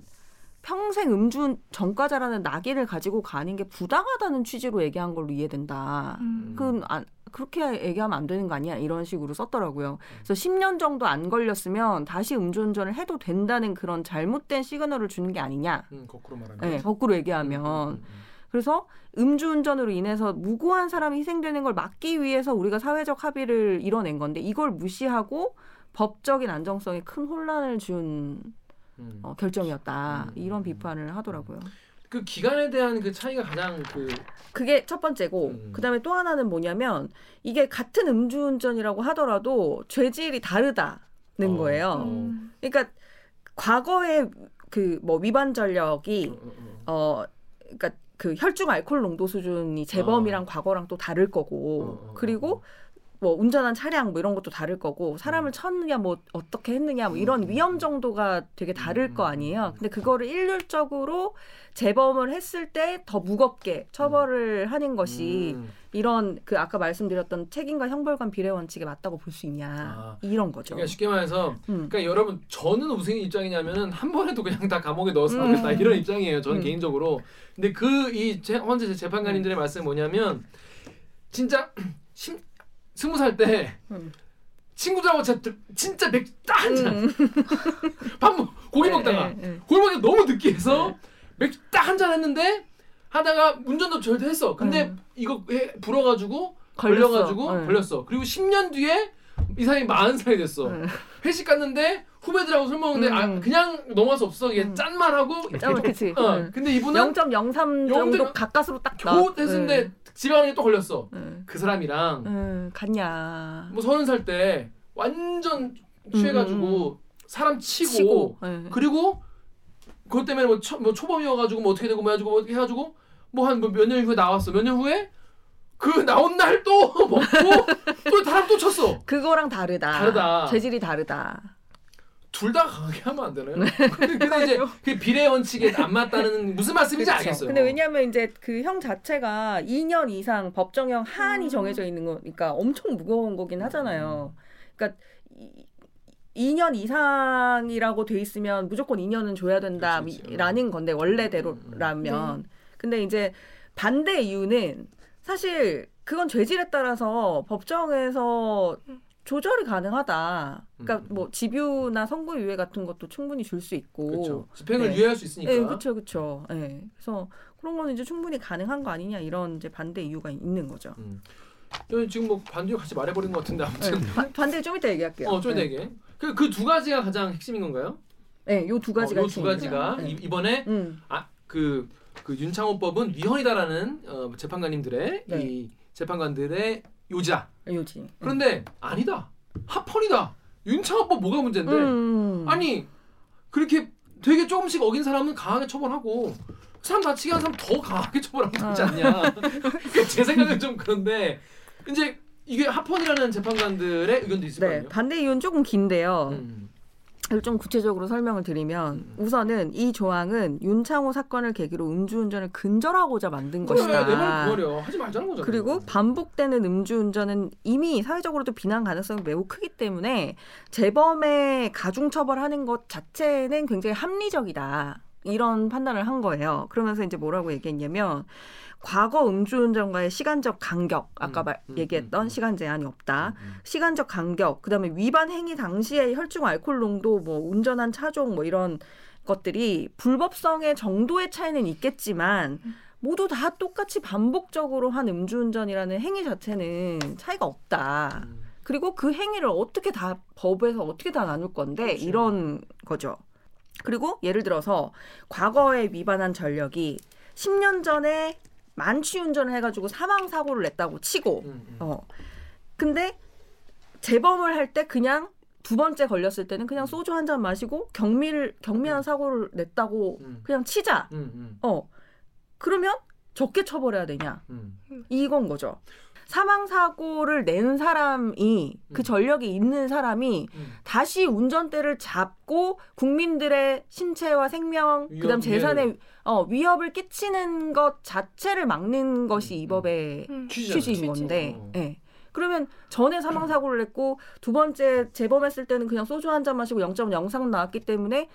[0.68, 6.18] 평생 음주 전과자라는 낙인을 가지고 가는 게 부당하다는 취지로 얘기한 걸로 이해된다.
[6.20, 6.56] 음.
[6.58, 8.76] 그건 안, 그렇게 얘기하면 안 되는 거 아니야?
[8.76, 9.98] 이런 식으로 썼더라고요.
[10.26, 15.86] 그래서 10년 정도 안 걸렸으면 다시 음주운전을 해도 된다는 그런 잘못된 시그널을 주는 게 아니냐?
[15.94, 16.70] 음, 거꾸로 말하면.
[16.70, 18.04] 네, 거꾸로 얘기하면.
[18.52, 24.72] 그래서 음주운전으로 인해서 무고한 사람이 희생되는 걸 막기 위해서 우리가 사회적 합의를 이뤄낸 건데 이걸
[24.72, 25.56] 무시하고
[25.94, 28.54] 법적인 안정성에 큰 혼란을 준 음.
[29.22, 30.32] 어, 결정이었다.
[30.36, 31.60] 이런 비판을 하더라고요.
[32.10, 34.08] 그 기간에 대한 그 차이가 가장 그
[34.54, 37.10] 그게 첫 번째고 그다음에 또 하나는 뭐냐면
[37.44, 41.00] 이게 같은 음주운전이라고 하더라도 죄질이 다르다는
[41.58, 42.32] 거예요.
[42.62, 42.92] 그러니까
[43.56, 44.26] 과거에
[44.70, 46.40] 그 뭐 위반 전력이
[46.88, 47.24] 어
[47.62, 52.64] 그러니까 그 혈중 알코올 농도 수준이 재범이랑 과거랑 또 다를 거고 어, 어, 그리고
[53.20, 57.48] 뭐 운전한 차량 뭐 이런 것도 다를 거고 사람을 쳤느냐 뭐 어떻게 했느냐 뭐 이런
[57.50, 59.74] 위험 정도가 되게 다를 거 아니에요.
[59.78, 61.36] 근데 그거를 일률적으로
[61.74, 65.70] 재범을 했을 때 더 무겁게 처벌을 하는 것이 음.
[65.94, 70.18] 이런 그 아까 말씀드렸던 책임과 형벌관 비례 원칙에 맞다고 볼 수 있냐 아.
[70.22, 70.76] 이런 거죠.
[70.76, 71.88] 그러니까 쉽게 말해서 음.
[71.90, 75.42] 그러니까 여러분 저는 무슨 입장이냐면은 한 번에도 그냥 다 감옥에 넣어서 음.
[75.54, 76.42] 하겠다 이런 입장이에요.
[76.42, 76.64] 저는 음.
[76.64, 77.22] 개인적으로.
[77.56, 80.44] 근데 그이 헌재 재판관님들의 말씀이 뭐냐면
[81.32, 81.72] 진짜
[82.14, 82.40] 심,
[82.98, 84.12] 스무 살때 음.
[84.74, 87.08] 친구들하고 진짜, 진짜 맥주 딱 한 잔.
[88.20, 89.60] 밥 먹, 고기 네, 먹다가 네, 네.
[89.68, 90.96] 고기 먹다 너무 느끼해서
[91.38, 92.66] 맥주 딱 한 잔 했는데
[93.10, 94.56] 하다가 운전도 절대 했어.
[94.56, 96.56] 근데 이거 해, 불어가지고 음.
[96.76, 97.08] 걸렸어.
[97.10, 97.66] 걸려가지고 네.
[97.68, 98.06] 걸렸어.
[98.06, 99.12] 그리고 10년 뒤에
[99.60, 100.72] 이 사람이 40살이 됐어.
[101.24, 103.40] 회식 갔는데 후배들하고 술 먹는데 아, 음.
[103.40, 104.52] 그냥 넘어갈 수 없어.
[104.52, 105.56] 이게 짠만 하고.
[105.60, 106.14] 짠, 그치.
[106.18, 106.52] 어, 음.
[106.52, 109.14] 근데 이분은 0.03 정도 가까스로 딱 나.
[109.14, 111.10] 겨우 했는데 집에 가니 또 걸렸어.
[111.14, 111.44] 음.
[111.46, 113.70] 그 사람이랑 음, 갔냐.
[113.72, 115.76] 뭐 서른 살 때 완전
[116.12, 118.64] 취해가지고 사람 치고, 치고, 예.
[118.72, 119.22] 그리고
[120.10, 122.96] 그것 때문에 뭐, 초, 뭐 초범이어가지고 뭐 어떻게 되고 뭐 해가지고 뭐 해가지고
[123.32, 124.52] 뭐 한 몇 년 후에 나왔어.
[124.52, 125.12] 몇 년 후에
[125.78, 127.22] 그 나온 날 또 먹고
[128.10, 129.00] 또 사람 또 쳤어.
[129.06, 129.92] 그거랑 다르다.
[129.92, 130.48] 다르다.
[130.48, 131.57] 재질이 다르다.
[132.40, 133.56] 둘 다 강하게 하면 안 되나요?
[133.56, 137.18] 근데, 근데 이제 그 비례 원칙에 안 맞다는 무슨 말씀인지 그쵸.
[137.20, 137.48] 알겠어요.
[137.48, 141.50] 근데 왜냐하면 이제 그 형 자체가 2년 이상 법정형 하한이 음.
[141.50, 144.34] 정해져 있는 거니까 엄청 무거운 거긴 하잖아요.
[144.76, 145.00] 그러니까
[145.36, 145.66] 이-
[146.36, 152.46] 2년 이상이라고 돼 있으면 무조건 2년은 줘야 된다라는 건데 음, 원래대로라면.
[152.78, 153.34] 근데 이제
[153.74, 154.88] 반대 이유는
[155.24, 158.78] 사실 그건 죄질에 따라서 법정에서
[159.28, 160.66] 조절이 가능하다.
[160.78, 164.22] 그러니까 뭐 집유나 선고 유예 같은 것도 충분히 줄 수 있고.
[164.22, 164.48] 그쵸.
[164.56, 165.52] 집행을 유예할 수 있으니까.
[165.52, 166.46] 네, 그렇죠, 그렇죠.
[166.50, 166.82] 네.
[166.96, 167.28] 그래서
[167.60, 170.96] 그런 거는 이제 충분히 가능한 거 아니냐 이런 이제 반대 이유가 있는 거죠.
[171.92, 174.00] 저희 지금 뭐 반대로 같이 말해버린 것 같은데 아무튼.
[174.00, 175.28] 네, 바- 반대 좀 이따 얘기할게요.
[175.28, 175.64] 어, 좀 네.
[175.68, 175.90] 되게.
[176.18, 177.98] 그그 두 가지가 가장 핵심인 건가요?
[178.46, 179.98] 네, 요 두 가지가 어, 요두 가지가.
[179.98, 180.12] 네.
[180.12, 181.02] 이- 이번에 음.
[181.10, 181.90] 아그
[182.24, 185.42] 그 윤창호법은 위헌이다라는 어, 재판관님들의 네.
[185.44, 187.48] 이 재판관들의 요지다.
[187.68, 188.08] 요지.
[188.20, 189.30] 그런데 아니다.
[189.66, 190.36] 합헌이다.
[190.66, 191.72] 윤창호법 뭐가 문제인데?
[191.72, 192.46] 음.
[192.48, 192.86] 아니
[193.50, 193.90] 그렇게
[194.22, 196.36] 되게 조금씩 어긴 사람은 강하게 처벌하고
[196.82, 198.88] 사람 다치게 한 사람 더 강하게 처벌하면 되지 아.
[198.88, 199.36] 않냐?
[200.10, 201.40] 제 생각은 좀 그런데
[201.90, 204.90] 이제 이게 합헌이라는 재판관들의 의견도 있을 거 네, 아니에요?
[204.90, 206.30] 반대 이유는 조금 긴데요.
[206.32, 206.70] 음.
[207.44, 214.48] 좀 구체적으로 설명을 드리면 우선은 이 조항은 윤창호 사건을 계기로 음주운전을 근절하고자 만든 그래, 것이다.
[215.44, 220.38] 그리고 반복되는 음주운전은 이미 사회적으로도 비난 가능성이 매우 크기 때문에
[220.72, 225.02] 재범에 가중 처벌하는 것 자체는 굉장히 합리적이다.
[225.26, 226.68] 이런 판단을 한 거예요.
[226.70, 228.24] 그러면서 이제 뭐라고 얘기했냐면
[228.80, 233.34] 과거 음주운전과의 시간적 간격 아까 말, 얘기했던 시간 제한이 없다.
[233.64, 238.80] 시간적 간격 그다음에 위반 행위 당시의 혈중 알코올 농도 뭐 운전한 차종 뭐 이런
[239.26, 242.60] 것들이 불법성의 정도의 차이는 있겠지만
[243.00, 248.26] 모두 다 똑같이 반복적으로 한 음주운전이라는 행위 자체는 차이가 없다.
[248.64, 253.18] 그리고 그 행위를 어떻게 다 법에서 어떻게 다 나눌 건데 이런 거죠.
[253.84, 254.92] 그리고 예를 들어서
[255.30, 256.98] 과거에 위반한 전력이
[257.36, 258.40] 10년 전에
[258.82, 261.44] 만취 운전을 해가지고 사망 사고를 냈다고 치고,
[261.80, 262.06] 어,
[262.78, 263.18] 근데
[264.02, 265.30] 재범을 할 때 그냥
[265.64, 271.10] 두 번째 걸렸을 때는 그냥 소주 한 잔 마시고 경미를 경미한 사고를 냈다고 그냥 치자.
[271.12, 271.90] 음, 음, 어,
[272.60, 272.96] 그러면
[273.34, 274.44] 적게 처벌해야 되냐?
[274.52, 274.80] 음.
[275.10, 275.82] 이건 거죠.
[276.28, 278.94] 사망 사고를 낸 사람이 음.
[278.94, 280.48] 그 전력이 있는 사람이
[280.84, 286.00] 다시 운전대를 잡고 국민들의 신체와 생명 위협, 그다음 재산에 위해를.
[286.26, 290.82] 어, 위협을 끼치는 것 자체를 막는 것이 이 법의 취지잖아요.
[290.82, 291.08] 취지인 취지.
[291.08, 291.56] 건데.
[291.58, 291.72] 어.
[291.78, 291.98] 예.
[292.34, 297.50] 그러면 전에 사망 사고를 냈고 두 번째 재범했을 때는 그냥 소주 한 잔 마시고 0.03
[297.50, 298.30] 나왔기 때문에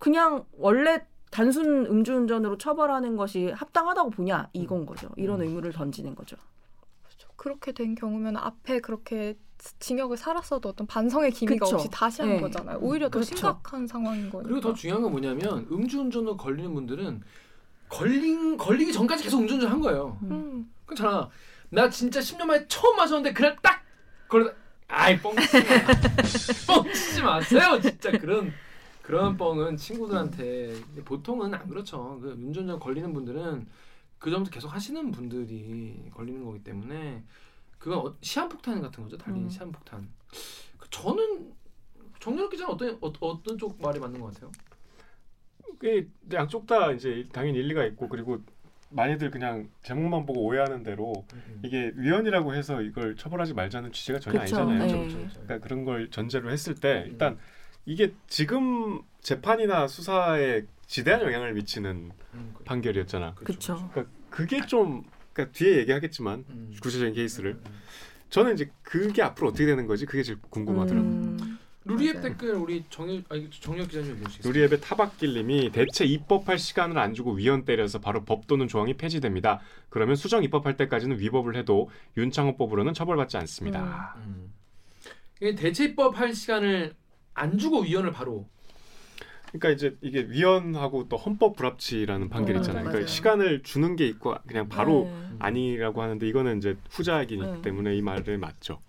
[0.00, 5.08] 그냥 원래 단순 음주운전으로 처벌하는 것이 합당하다고 보냐 이건 거죠.
[5.16, 6.36] 이런 의무를 던지는 거죠.
[7.48, 9.34] 그렇게 된 경우면 앞에 그렇게
[9.78, 11.76] 징역을 살았어도 어떤 반성의 기미가 그쵸.
[11.76, 12.40] 없이 다시 하는 네.
[12.42, 12.78] 거잖아요.
[12.80, 13.34] 오히려 더 그렇죠.
[13.34, 14.48] 심각한 상황인 거니까.
[14.48, 17.22] 그리고 더 중요한 건 뭐냐면 음주운전으로 걸리는 분들은
[17.88, 20.18] 걸린 걸리기 전까지 계속 음주운전 한 거예요.
[20.24, 20.70] 음.
[20.84, 21.30] 그렇잖아.
[21.70, 23.82] 나 진짜 10년 만에 처음 마셨는데 그날 딱
[24.28, 24.52] 걸려.
[24.86, 25.56] 아이 뻥치지
[26.66, 26.74] 마.
[26.82, 27.80] 뻥치지 마세요.
[27.80, 28.52] 진짜 그런
[29.02, 30.74] 그런 뻥은 친구들한테
[31.06, 32.18] 보통은 안 그렇죠.
[32.20, 33.66] 그 음주운전 걸리는 분들은
[34.18, 37.22] 그 점부터 계속 하시는 분들이 걸리는 거기 때문에
[37.78, 39.16] 그건 어- 시한폭탄 같은 거죠.
[39.16, 39.48] 달리는 음.
[39.48, 40.08] 시한폭탄.
[40.76, 41.52] 그 저는
[42.18, 44.50] 정렬 기자는 어떤 어, 어떤 쪽 말이 맞는 것 같아요?
[45.78, 48.42] 그 양쪽 다 이제 당연히 일리가 있고 그리고
[48.90, 51.12] 많이들 그냥 제목만 보고 오해하는 대로
[51.62, 54.56] 이게 위헌이라고 해서 이걸 처벌하지 말자는 취지가 전혀 그쵸.
[54.56, 54.78] 아니잖아요.
[54.78, 55.04] 네.
[55.06, 57.38] 그쵸, 그쵸, 그러니까 그런 걸 전제로 했을 때 일단
[57.86, 62.10] 이게 지금 재판이나 수사에 지대한 영향을 미치는
[62.64, 63.34] 판결이었잖아.
[63.34, 63.88] 그쵸.
[63.92, 66.44] 그러니까 그게 좀 그러니까 뒤에 얘기하겠지만
[66.80, 67.58] 구체적인 케이스를
[68.30, 71.10] 저는 이제 그게 앞으로 어떻게 되는 거지 그게 제일 궁금하더라고요.
[71.10, 71.58] 음.
[71.84, 74.52] 루리앱 댓글 우리 정유 아니 정유 기자님 읽으시겠어요?
[74.52, 79.60] 누리앱의 타박길님이 대체 입법할 시간을 안 주고 위헌 때려서 바로 법 또는 조항이 폐지됩니다.
[79.88, 81.88] 그러면 수정 입법할 때까지는 위법을 해도
[82.18, 84.16] 윤창호법으로는 처벌받지 않습니다.
[84.18, 84.52] 음.
[85.40, 86.94] 이게 대체 입법 할 시간을
[87.38, 88.46] 안 주고 위헌을 바로
[89.48, 92.84] 그러니까 이제 이게 위헌하고 또 헌법 불합치라는 판결이 어, 있잖아요.
[92.84, 92.92] 맞아요.
[92.92, 95.36] 그러니까 시간을 주는 게 있고 그냥 바로 네.
[95.38, 97.62] 아니라고 하는데 이거는 이제 후자이기 네.
[97.62, 98.80] 때문에 이 말에 맞죠.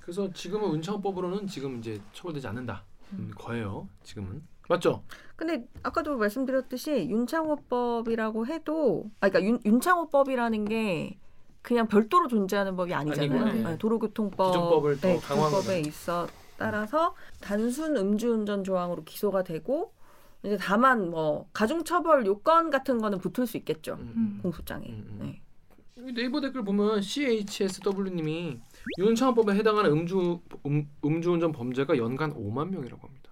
[0.00, 2.84] 그래서 지금은 은창법으로는 지금 이제 처벌되지 않는다
[3.14, 3.88] 음, 거예요.
[4.04, 5.02] 지금은 맞죠?
[5.34, 11.18] 근데 아까도 말씀드렸듯이 윤창호법이라고 해도 아 그러니까 윤, 윤창호법이라는 게
[11.62, 13.40] 그냥 별도로 존재하는 법이 아니잖아요.
[13.40, 13.70] 아니고, 네.
[13.70, 15.80] 네, 도로교통법 기존법을 더 네, 강화한 거네.
[15.80, 19.92] 있어 따라서 단순 음주운전 조항으로 기소가 되고
[20.42, 24.86] 이제 다만 뭐 가중처벌 요건 같은 거는 붙을 수 있겠죠 음, 공소장에.
[25.18, 25.40] 네.
[25.96, 28.60] 여기 네이버 댓글 보면 CHSW님이
[28.98, 33.30] 윤창호법에 해당하는 음주 음, 음주운전 범죄가 연간 5만 명이라고 합니다.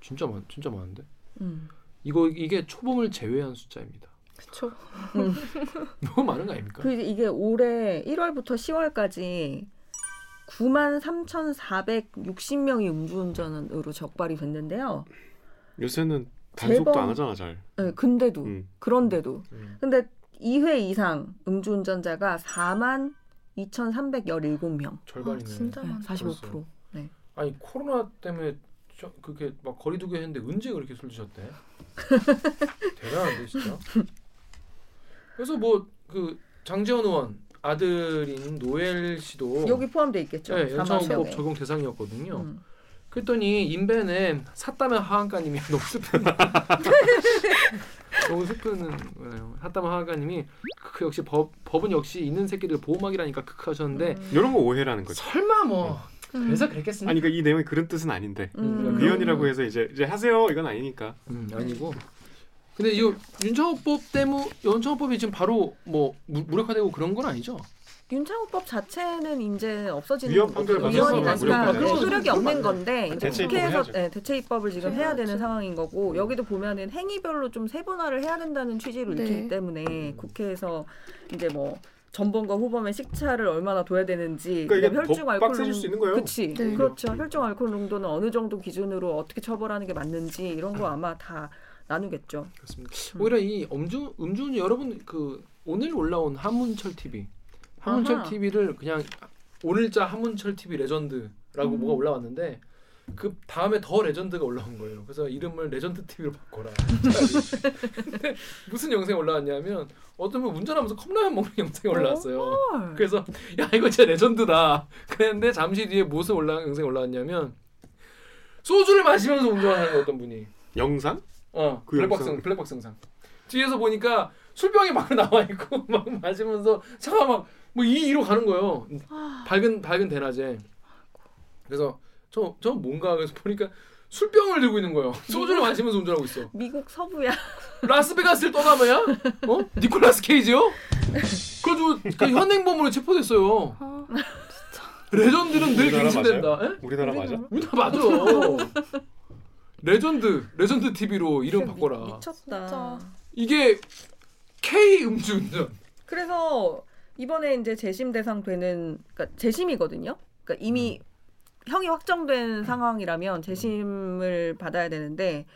[0.00, 1.04] 진짜 많 진짜 많은데.
[1.40, 1.68] 음.
[2.04, 4.08] 이거 이게 초범을 제외한 숫자입니다.
[4.36, 4.70] 그렇죠.
[6.00, 6.82] 너무 많은 거 아닙니까?
[6.82, 9.66] 그 이게 올해 1월부터 10월까지
[10.46, 15.04] 9만 3,460명이 음주운전으로 적발이 됐는데요.
[15.80, 17.58] 요새는 단속도 재범- 안 하잖아 잘.
[17.76, 18.68] 네, 근데도 음.
[18.78, 19.42] 그런데도
[19.80, 20.08] 근데
[20.40, 23.14] 2회 이상 음주운전자가 4만
[23.58, 24.98] 2,317명.
[25.06, 25.42] 절반이네.
[25.44, 26.14] 아, 진짜 많다.
[26.14, 26.64] 45%.
[26.92, 27.10] 네.
[27.34, 28.56] 아니 코로나 때문에
[28.98, 31.42] 저, 그렇게 막 거리두기 했는데 언제 그렇게 술 드셨대?
[33.00, 33.78] 대단한데 진짜.
[35.36, 40.54] 그래서 뭐 그 장재원 의원 아들인 노엘 씨도 여기 포함돼 있겠죠.
[40.54, 41.30] 네, 4만 연창호법 명에.
[41.30, 42.40] 적용 대상이었거든요.
[42.40, 42.60] 음.
[43.10, 46.22] 그랬더니 인벤에 샀다면 하한가님이 너무 슬픈
[48.28, 48.78] 너무 슬픈
[49.14, 49.54] 거네요.
[49.62, 50.44] 샀다면 하한가님이
[50.82, 54.30] 그 역시 법 법은 역시 있는 새끼들 보호막이라니까 크크 하셨는데 음.
[54.32, 55.22] 이런 거 오해라는 거죠.
[55.22, 55.98] 설마 뭐
[56.30, 57.10] 그래서 그랬겠습니까?
[57.10, 58.98] 아니 그러니까 이 내용이 그런 뜻은 아닌데 음.
[59.00, 61.14] 위헌이라고 해서 이제 이제 하세요 이건 아니니까.
[61.30, 61.94] 음, 아니고.
[62.76, 63.00] 근데 이
[63.44, 67.56] 윤창호법 때문에 윤창호법이 지금 바로 뭐 무- 무력화되고 그런 건 아니죠?
[68.12, 71.82] 윤창호법 자체는 이제 없어지는 위헌 판결 위헌이니까 무력화돼요.
[71.82, 72.62] 그 효력이 없는.
[72.62, 73.82] 건데 이제 국회에서.
[73.84, 78.78] 네, 대체 입법을 지금 해야 되는 상황인 거고 여기도 보면은 행위별로 좀 세분화를 해야 된다는
[78.78, 79.24] 취지로 네.
[79.24, 80.84] 읽히기 때문에 국회에서
[81.34, 81.78] 이제 뭐
[82.12, 86.14] 전범과 후범의 식차를 얼마나 둬야 되는지 그러니까 혈중 법 알코올 빡세질 수 있는 거예요.
[86.14, 86.74] 그렇지 네.
[86.76, 91.50] 그렇죠 혈중 알코올 농도는 어느 정도 기준으로 어떻게 처벌하는 게 맞는지 이런 거 아마 다
[91.88, 92.46] 나누겠죠.
[92.56, 92.94] 그렇습니다.
[93.18, 97.26] 오히려 이 음주 음주운전 여러분 그 오늘 올라온 한문철 TV
[97.80, 98.24] 한문철 아하.
[98.28, 99.02] TV를 그냥
[99.62, 101.80] 오늘자 한문철 TV 레전드라고 음.
[101.80, 102.60] 뭐가 올라왔는데
[103.14, 105.04] 그 다음에 더 레전드가 올라온 거예요.
[105.04, 106.72] 그래서 이름을 레전드 TV로 바꿔라.
[107.94, 108.34] 근데
[108.68, 112.56] 무슨 영상이 올라왔냐면 어떤 분 운전하면서 컵라면 먹는 영상이 올라왔어요.
[112.96, 113.24] 그래서
[113.60, 114.88] 야 이거 진짜 레전드다.
[115.08, 117.54] 그랬는데 잠시 뒤에 무슨 올라 영상이 올라왔냐면
[118.64, 120.46] 소주를 마시면서 운전하는 어떤 분이
[120.76, 121.22] 영상?
[121.56, 122.42] 어 그 블랙박스 영상?
[122.42, 122.96] 블랙박스 영상.
[123.48, 128.86] 뒤에서 보니까 술병이 막 나와 있고 막 마시면서 차가 막뭐 이로 가는 거예요.
[129.46, 130.58] 밝은 밝은 대낮에.
[131.66, 131.98] 그래서
[132.30, 133.68] 저 저 뭔가 그래서 보니까
[134.08, 135.12] 술병을 들고 있는 거예요.
[135.24, 136.48] 소주를 마시면서 운전하고 있어.
[136.52, 137.32] 미국 서부야.
[137.82, 138.96] 라스베가스를 떠나면야?
[139.48, 139.58] 어?
[139.78, 140.70] 니콜라스 케이지요?
[141.64, 143.76] 그래가지고 그 현행범으로 체포됐어요.
[145.12, 146.48] 레전드는 늘 우리나라 갱신된다?
[146.64, 146.68] 에?
[146.82, 147.38] 우리나라 맞아?
[147.50, 147.98] 우리나라 맞아
[149.82, 152.98] 레전드 레전드 TV로 이름 바꿔라 미쳤다.
[153.32, 153.78] 이게
[154.62, 155.70] K 음주운전.
[156.06, 156.84] 그래서
[157.18, 160.16] 이번에 이제 재심 대상 되는 그러니까 재심이거든요.
[160.44, 161.00] 그러니까 이미
[161.68, 165.46] 형이 확정된 상황이라면 재심을 받아야 되는데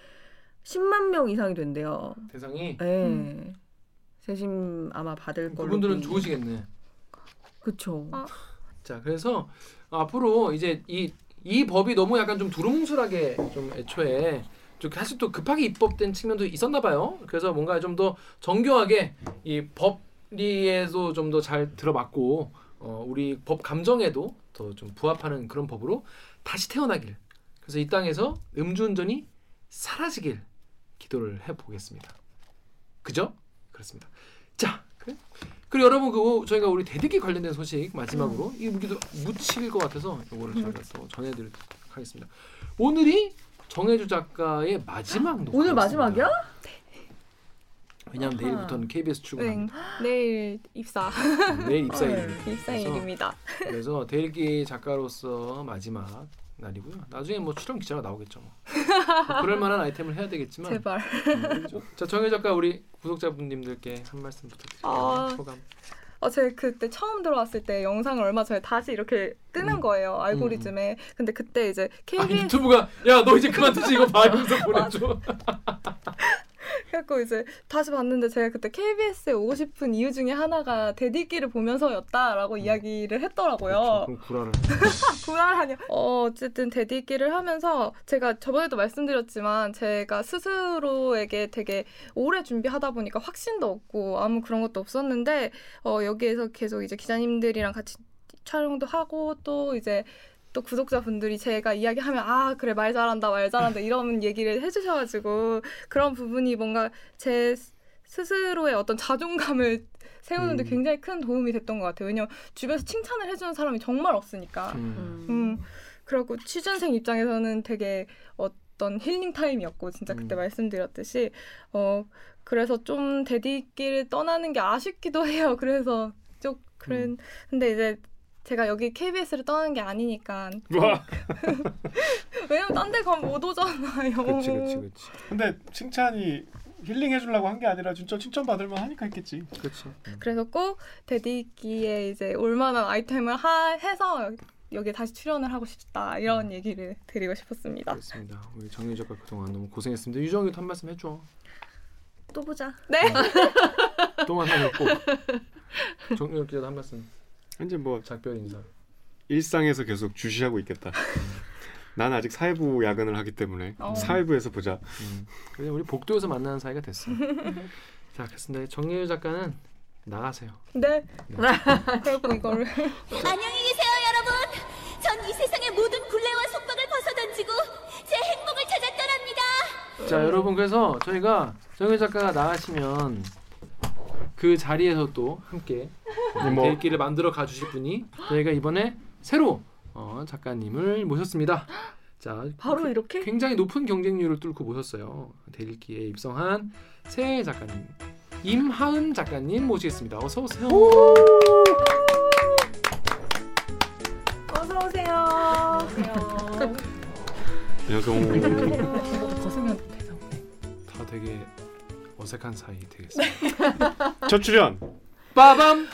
[0.65, 2.15] 10만 명 이상이 된대요.
[2.31, 2.77] 대상이.
[2.77, 3.53] 네.
[4.21, 5.67] 재심 아마 받을 걸로.
[5.69, 6.65] 그분들은 보- 좋으시겠네.
[7.61, 8.11] 그쵸.
[8.83, 9.49] 자, 그래서
[9.91, 11.13] 앞으로 이제 이,
[11.45, 14.45] 이 법이 너무 약간 좀 두루뭉술하게 좀 애초에
[14.79, 17.19] 좀 사실 또 급하게 입법된 측면도 있었나 봐요.
[17.27, 19.15] 그래서 뭔가 좀 더 정교하게
[19.45, 26.05] 이 법리에도 좀 더 잘 들어맞고 어, 우리 법 감정에도 더 좀 부합하는 그런 법으로
[26.43, 27.17] 다시 태어나길.
[27.61, 29.27] 그래서 이 땅에서 음주운전이
[29.71, 30.41] 사라지길
[30.99, 32.11] 기도를 해보겠습니다.
[33.03, 33.35] 그죠?
[33.73, 34.09] 그렇습니다.
[34.57, 35.17] 자, 그-
[35.71, 40.53] 그리고 여러분 그 저희가 우리 대드기 관련된 소식 마지막으로 이 무기도 묻힐 것 같아서 이거를
[40.55, 41.53] 저희가 또 전해드리도록
[41.91, 42.29] 하겠습니다.
[42.77, 43.33] 오늘이
[43.69, 45.57] 정혜주 작가의 마지막 녹화.
[45.59, 46.29] 오늘 마지막이야?
[48.13, 48.43] 왜냐면 아하.
[48.49, 49.75] 내일부터는 KBS 네, 출근합니다.
[50.03, 51.11] 내일 입사.
[51.69, 52.27] 내일 입사일입니다.
[52.27, 53.37] 네, 그래서- 입사일입니다.
[53.59, 56.27] 그래서 대일기 작가로서 마지막
[56.61, 56.95] 날이고요.
[57.11, 58.41] 나중에 뭐 출연 기자가 나오겠죠.
[58.41, 58.53] 뭐.
[59.29, 60.73] 뭐 그럴 만한 아이템을 해야 되겠지만.
[60.73, 60.99] 제발.
[60.99, 64.89] 음, 자 정혜 작가 우리 구독자분님들께 한 말씀 부탁드립니다.
[64.89, 65.61] 아, 소감.
[66.23, 70.97] 어, 제가 그때 처음 들어왔을 때 영상을 얼마 전에 다시 이렇게 뜨는 거예요 알고리즘에.
[71.17, 75.21] 근데 그때 이제 아, KBS 유튜브가 야 너 이제 그만 두지 이거 봐 이러면서 보내줘.
[76.91, 83.21] 그래갖고 이제 다시 봤는데 제가 그때 KBS에 오고 싶은 이유 중에 하나가 대디기를 보면서였다라고 이야기를
[83.21, 84.07] 했더라고요.
[84.07, 84.53] 그럼 구라를.
[85.25, 85.77] 불안하냐.
[85.89, 91.85] 어, 어쨌든 대디기를 하면서 제가 저번에도 말씀드렸지만 제가 스스로에게 되게
[92.15, 95.53] 오래 준비하다 보니까 확신도 없고 아무 그런 것도 없었는데
[95.85, 97.97] 어, 여기에서 계속 이제 기자님들이랑 같이
[98.45, 100.03] 촬영도 하고 또 이제
[100.53, 106.57] 또 구독자분들이 제가 이야기하면 아 그래 말 잘한다 말 잘한다 이런 얘기를 해주셔가지고 그런 부분이
[106.57, 107.73] 뭔가 제 스-
[108.07, 109.87] 스스로의 어떤 자존감을
[110.23, 110.69] 세우는데 음.
[110.69, 112.09] 굉장히 큰 도움이 됐던 것 같아요.
[112.09, 114.73] 왜냐면 주변에서 칭찬을 해주는 사람이 정말 없으니까.
[114.73, 115.27] 음.
[115.29, 115.59] 음.
[116.05, 120.39] 그리고 취준생 입장에서는 되게 어떤 힐링 타임이었고 진짜 그때 음.
[120.39, 121.31] 말씀드렸듯이
[121.73, 122.05] 어
[122.43, 125.55] 그래서 좀 대디길 떠나는 게 아쉽기도 해요.
[125.61, 127.17] 그래서 좀 그런 음.
[127.49, 128.01] 근데 이제
[128.45, 131.05] 제가 여기 KBS를 떠나는 게 아니니까 와.
[132.51, 134.17] 왜냐면 딴 데 가면 못 오잖아요.
[134.25, 135.05] 그치 그치 그치.
[135.29, 136.45] 근데 칭찬이
[136.83, 139.43] 힐링 해주려고 한 게 아니라 진짜 칭찬 받을 만 하니까 했겠지.
[139.61, 139.85] 그렇지.
[140.19, 144.31] 그래서 꼭 데디기에 이제 올만한 아이템을 하, 해서
[144.73, 147.93] 여기 다시 출연을 하고 싶다 이런 얘기를 드리고 싶었습니다.
[147.93, 148.41] 그렇습니다.
[148.57, 150.23] 우리 정유 작가 그동안 너무 고생했습니다.
[150.25, 151.21] 유정이도 한 말씀 해줘.
[152.33, 152.73] 또 보자.
[152.89, 153.01] 네.
[154.27, 154.89] 또 만나면 꼭.
[156.17, 157.07] 정유 기자도 한 말씀.
[157.65, 158.59] 이제 뭐 작별 인사.
[159.29, 160.91] 일상에서 계속 주시하고 있겠다.
[161.95, 163.95] 난 아직 사회부 야근을 하기 때문에 어.
[163.95, 164.79] 사회부에서 보자.
[165.01, 165.27] 음.
[165.55, 167.11] 그냥 우리 복도에서 만나는 사이가 됐어.
[168.17, 168.67] 자, 그렇습니다.
[168.69, 169.55] 정유 작가는
[170.05, 170.51] 나가세요.
[170.75, 171.05] 네.
[172.03, 174.61] 그리고 이거를 안녕히 계세요, 여러분.
[175.03, 177.53] 전 이 세상의 모든 굴레와 속박을 벗어던지고
[178.07, 180.09] 제 행복을 찾아 떠납니다.
[180.09, 183.23] 자, 여러분 그래서 저희가 정유 작가가 나가시면
[184.41, 185.91] 그 자리에서 또 함께
[186.55, 189.61] 뭐- 대기를 만들어 가주실 분이 저희가 이번에 새로
[189.93, 191.67] 어, 작가님을 모셨습니다.
[192.19, 193.21] 자, 바로 그- 이렇게?
[193.21, 195.31] 굉장히 높은 경쟁률을 뚫고 모셨어요.
[195.53, 196.73] 대일기에 입성한
[197.05, 197.87] 새 작가님
[198.43, 200.19] 임하은 작가님 모시겠습니다.
[200.23, 200.69] 어서 오세요.
[204.55, 205.15] 어서 오세요.
[207.89, 209.43] 안녕하세요.
[209.43, 210.15] 벗으면 돼서.
[210.91, 211.39] 다 되게
[212.21, 214.15] 어색한 사이 되겠습니다.
[214.29, 214.79] 첫 출연.
[215.35, 215.89] 빠밤.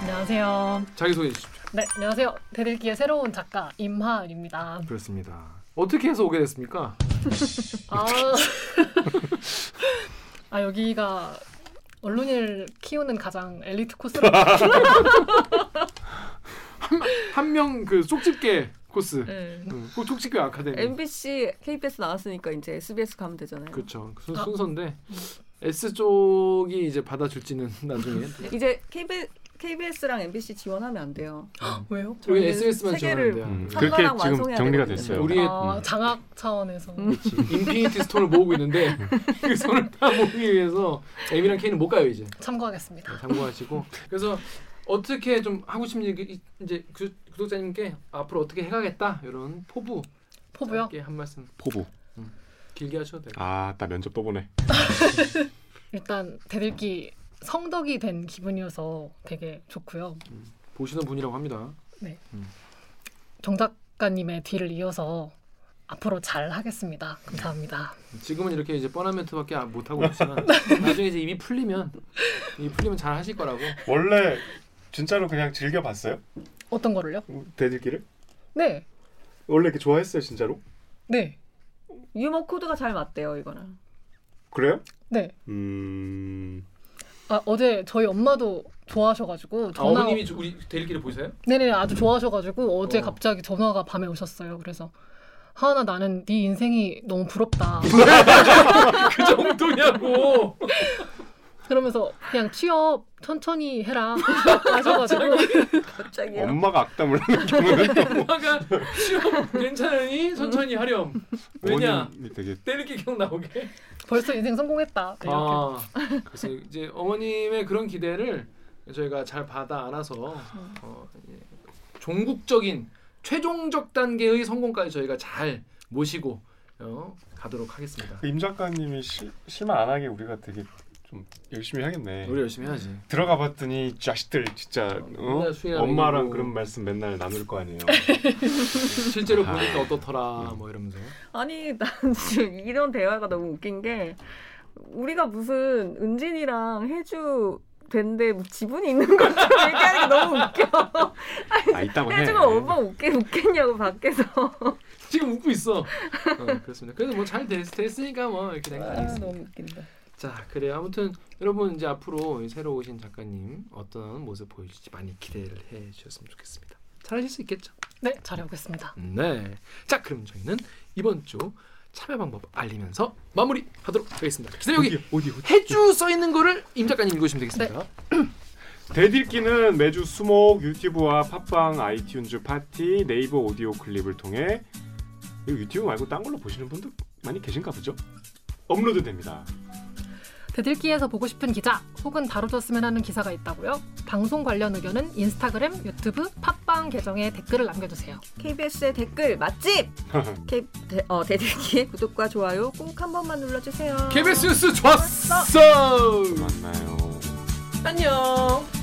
[0.00, 0.86] 안녕하세요.
[0.94, 1.56] 자기 소개해 주십시오.
[1.72, 2.34] 네, 안녕하세요.
[2.54, 4.82] 대들기의 새로운 작가 임하은입니다.
[4.86, 5.56] 그렇습니다.
[5.74, 6.96] 어떻게 해서 오게 됐습니까?
[7.90, 8.06] 아,
[10.50, 11.36] 아 여기가
[12.00, 14.30] 언론인을 키우는 가장 엘리트 코스라.
[17.34, 19.24] 한명그 쏙집게 코스.
[19.26, 19.60] 네.
[19.70, 20.80] 응, 꼭 쏙집게 아카데미.
[20.80, 23.72] MBC, KBS 나왔으니까 이제 SBS 가면 되잖아요.
[23.72, 24.14] 그렇죠.
[24.20, 24.44] 순, 아.
[24.44, 24.96] 순서인데
[25.62, 28.26] S 쪽이 이제 받아줄지는 나중에.
[28.52, 29.28] 이제 KBS,
[29.58, 31.48] KBS랑 MBC 지원하면 안 돼요.
[31.88, 32.16] 왜요?
[32.20, 33.46] 저희 SBS만 세 개를 지원한대요.
[33.46, 34.96] 음, 그렇게 지금 정리가 되거든요.
[34.96, 35.22] 됐어요.
[35.22, 36.94] 우리의 아, 장학 차원에서.
[36.94, 37.36] 그렇지.
[37.50, 38.96] 인피니티 스톤을 모으고 있는데
[39.40, 41.02] 그 스톤을 다 모으기 위해서
[41.32, 42.26] M이랑 K는 못 가요 이제.
[42.40, 43.12] 참고하겠습니다.
[43.12, 44.38] 네, 참고하시고 그래서
[44.86, 50.02] 어떻게 좀 하고 싶은 얘기 이제 구, 구독자님께 앞으로 어떻게 해가겠다 이런 포부
[50.52, 50.88] 포부요?
[51.02, 51.84] 한 말씀 포부.
[52.76, 53.32] 음, 길게 하셔도 돼요.
[53.36, 54.48] 아, 나 면접 또 보네.
[55.92, 57.10] 일단 대들기
[57.42, 60.16] 성덕이 된 기분이어서 되게 좋고요.
[60.74, 61.72] 보시는 분이라고 합니다.
[62.00, 62.18] 네.
[62.34, 62.46] 음.
[63.42, 65.30] 정 작가님의 뒤를 이어서
[65.86, 67.16] 앞으로 잘 하겠습니다.
[67.24, 67.94] 감사합니다.
[68.22, 70.44] 지금은 이렇게 이제 뻔한 멘트밖에 안- 못 하고 있지만
[70.82, 71.92] 나중에 이제 입이 풀리면
[72.58, 73.58] 입이 풀리면 잘 하실 거라고.
[73.86, 74.36] 원래
[74.92, 76.18] 진짜로 그냥 즐겨 봤어요?
[76.70, 77.22] 어떤 거를요?
[77.56, 78.04] 대들기를?
[78.54, 78.84] 네,
[79.46, 80.60] 원래 이렇게 좋아했어요, 진짜로?
[81.06, 81.38] 네,
[82.16, 83.76] 유머 코드가 잘 맞대요, 이거는.
[84.50, 84.80] 그래요?
[85.08, 85.30] 네.
[85.48, 86.64] 음.
[87.28, 89.90] 아, 어제 저희 엄마도 좋아하셔가지고 아, 전화.
[90.00, 91.30] 어머님이 저- 우리 대리기를 보세요?
[91.46, 93.02] 네네 아주 좋아하셔가지고 어제 어.
[93.02, 94.58] 갑자기 전화가 밤에 오셨어요.
[94.58, 94.90] 그래서
[95.52, 97.80] 하나 나는 네 인생이 너무 부럽다.
[99.16, 100.56] 그 정도냐고.
[101.68, 104.14] 그러면서 그냥 취업 천천히 해라
[104.70, 105.36] 하셔가지고
[105.82, 106.42] 갑자기요?
[106.42, 108.60] 엄마가 악담을 하는 경우는 또 엄마가
[108.96, 111.12] 취업 괜찮으니 천천히 하렴.
[111.62, 112.08] 왜냐?
[112.34, 113.68] 되게 때리기 경 나오게.
[114.08, 115.16] 벌써 인생 성공했다.
[115.20, 115.30] 네, 이렇게.
[115.34, 115.78] 아,
[116.24, 118.46] 그래서 이제 어머님의 그런 기대를
[118.94, 120.14] 저희가 잘 받아 안아서
[120.82, 121.38] 어, 예,
[121.98, 122.88] 종국적인
[123.24, 126.40] 최종적 단계의 성공까지 저희가 잘 모시고
[126.78, 128.20] 어, 가도록 하겠습니다.
[128.22, 130.62] 임 작가님이 시, 실망 안 하게 우리가 되게
[131.08, 132.26] 좀 열심히 하겠네.
[132.28, 132.90] 우리 열심히 해야지.
[133.08, 135.52] 들어가 봤더니 자식들 진짜 어?
[135.52, 136.30] 수위나 엄마랑.
[136.30, 137.78] 그런 말씀 맨날 나눌 거 아니에요.
[139.12, 139.52] 실제로 아.
[139.52, 140.98] 보니까 어떻더라 뭐 이러면서.
[141.32, 144.16] 아니 난 지금 이런 대화가 너무 웃긴 게
[144.74, 151.12] 우리가 무슨 은진이랑 해주 된데 뭐 지분이 있는 것처럼 얘기하는 게 너무 웃겨.
[151.72, 152.16] 아 이따고 해.
[152.16, 154.24] 해주가 얼마나 웃겠, 웃겠냐고 밖에서.
[155.08, 155.78] 지금 웃고 있어.
[155.80, 155.84] 어,
[156.64, 156.96] 그렇습니다.
[156.96, 159.24] 그래도 뭐잘 됐으니까 뭐 이렇게 된거 아니겠습니까?
[159.24, 159.82] 너무 웃긴다.
[160.16, 160.76] 자 그래요.
[160.76, 166.30] 아무튼 여러분 이제 앞으로 이 새로 오신 작가님 어떤 모습 보여줄지 많이 기대를 해 주셨으면
[166.30, 166.76] 좋겠습니다.
[167.02, 167.72] 잘하실 수 있겠죠?
[168.00, 168.94] 네, 잘해보겠습니다.
[168.96, 169.54] 네.
[169.86, 170.56] 자 그럼 저희는
[170.94, 171.38] 이번 주
[171.92, 174.56] 참여 방법 알리면서 마무리하도록 하겠습니다.
[174.58, 177.86] 기다려 여기 어디 해주 써 있는 거를 임 작가님 읽으시면 되겠습니다.
[178.94, 184.62] 대들기는 매주 수목 유튜브와 팟빵, 아이튠즈 파티, 네이버 오디오 클립을 통해
[185.48, 186.90] 이 유튜브 말고 딴 걸로 보시는 분들
[187.24, 187.94] 많이 계신가 보죠?
[188.68, 189.44] 업로드 됩니다.
[190.56, 193.80] 대들기에서 보고 싶은 기자 혹은 다뤄줬으면 하는 기사가 있다고요?
[194.06, 198.18] 방송 관련 의견은 인스타그램, 유튜브, 팟빵 계정에 댓글을 남겨주세요.
[198.38, 199.90] KBS의 댓글 맛집.
[200.46, 204.08] K, 대, 어, 대들기의 구독과 좋아요 꼭 한 번만 눌러주세요.
[204.10, 205.44] KBS 뉴스 좋았어.
[206.38, 206.96] 만나요.
[207.84, 208.75] 안녕.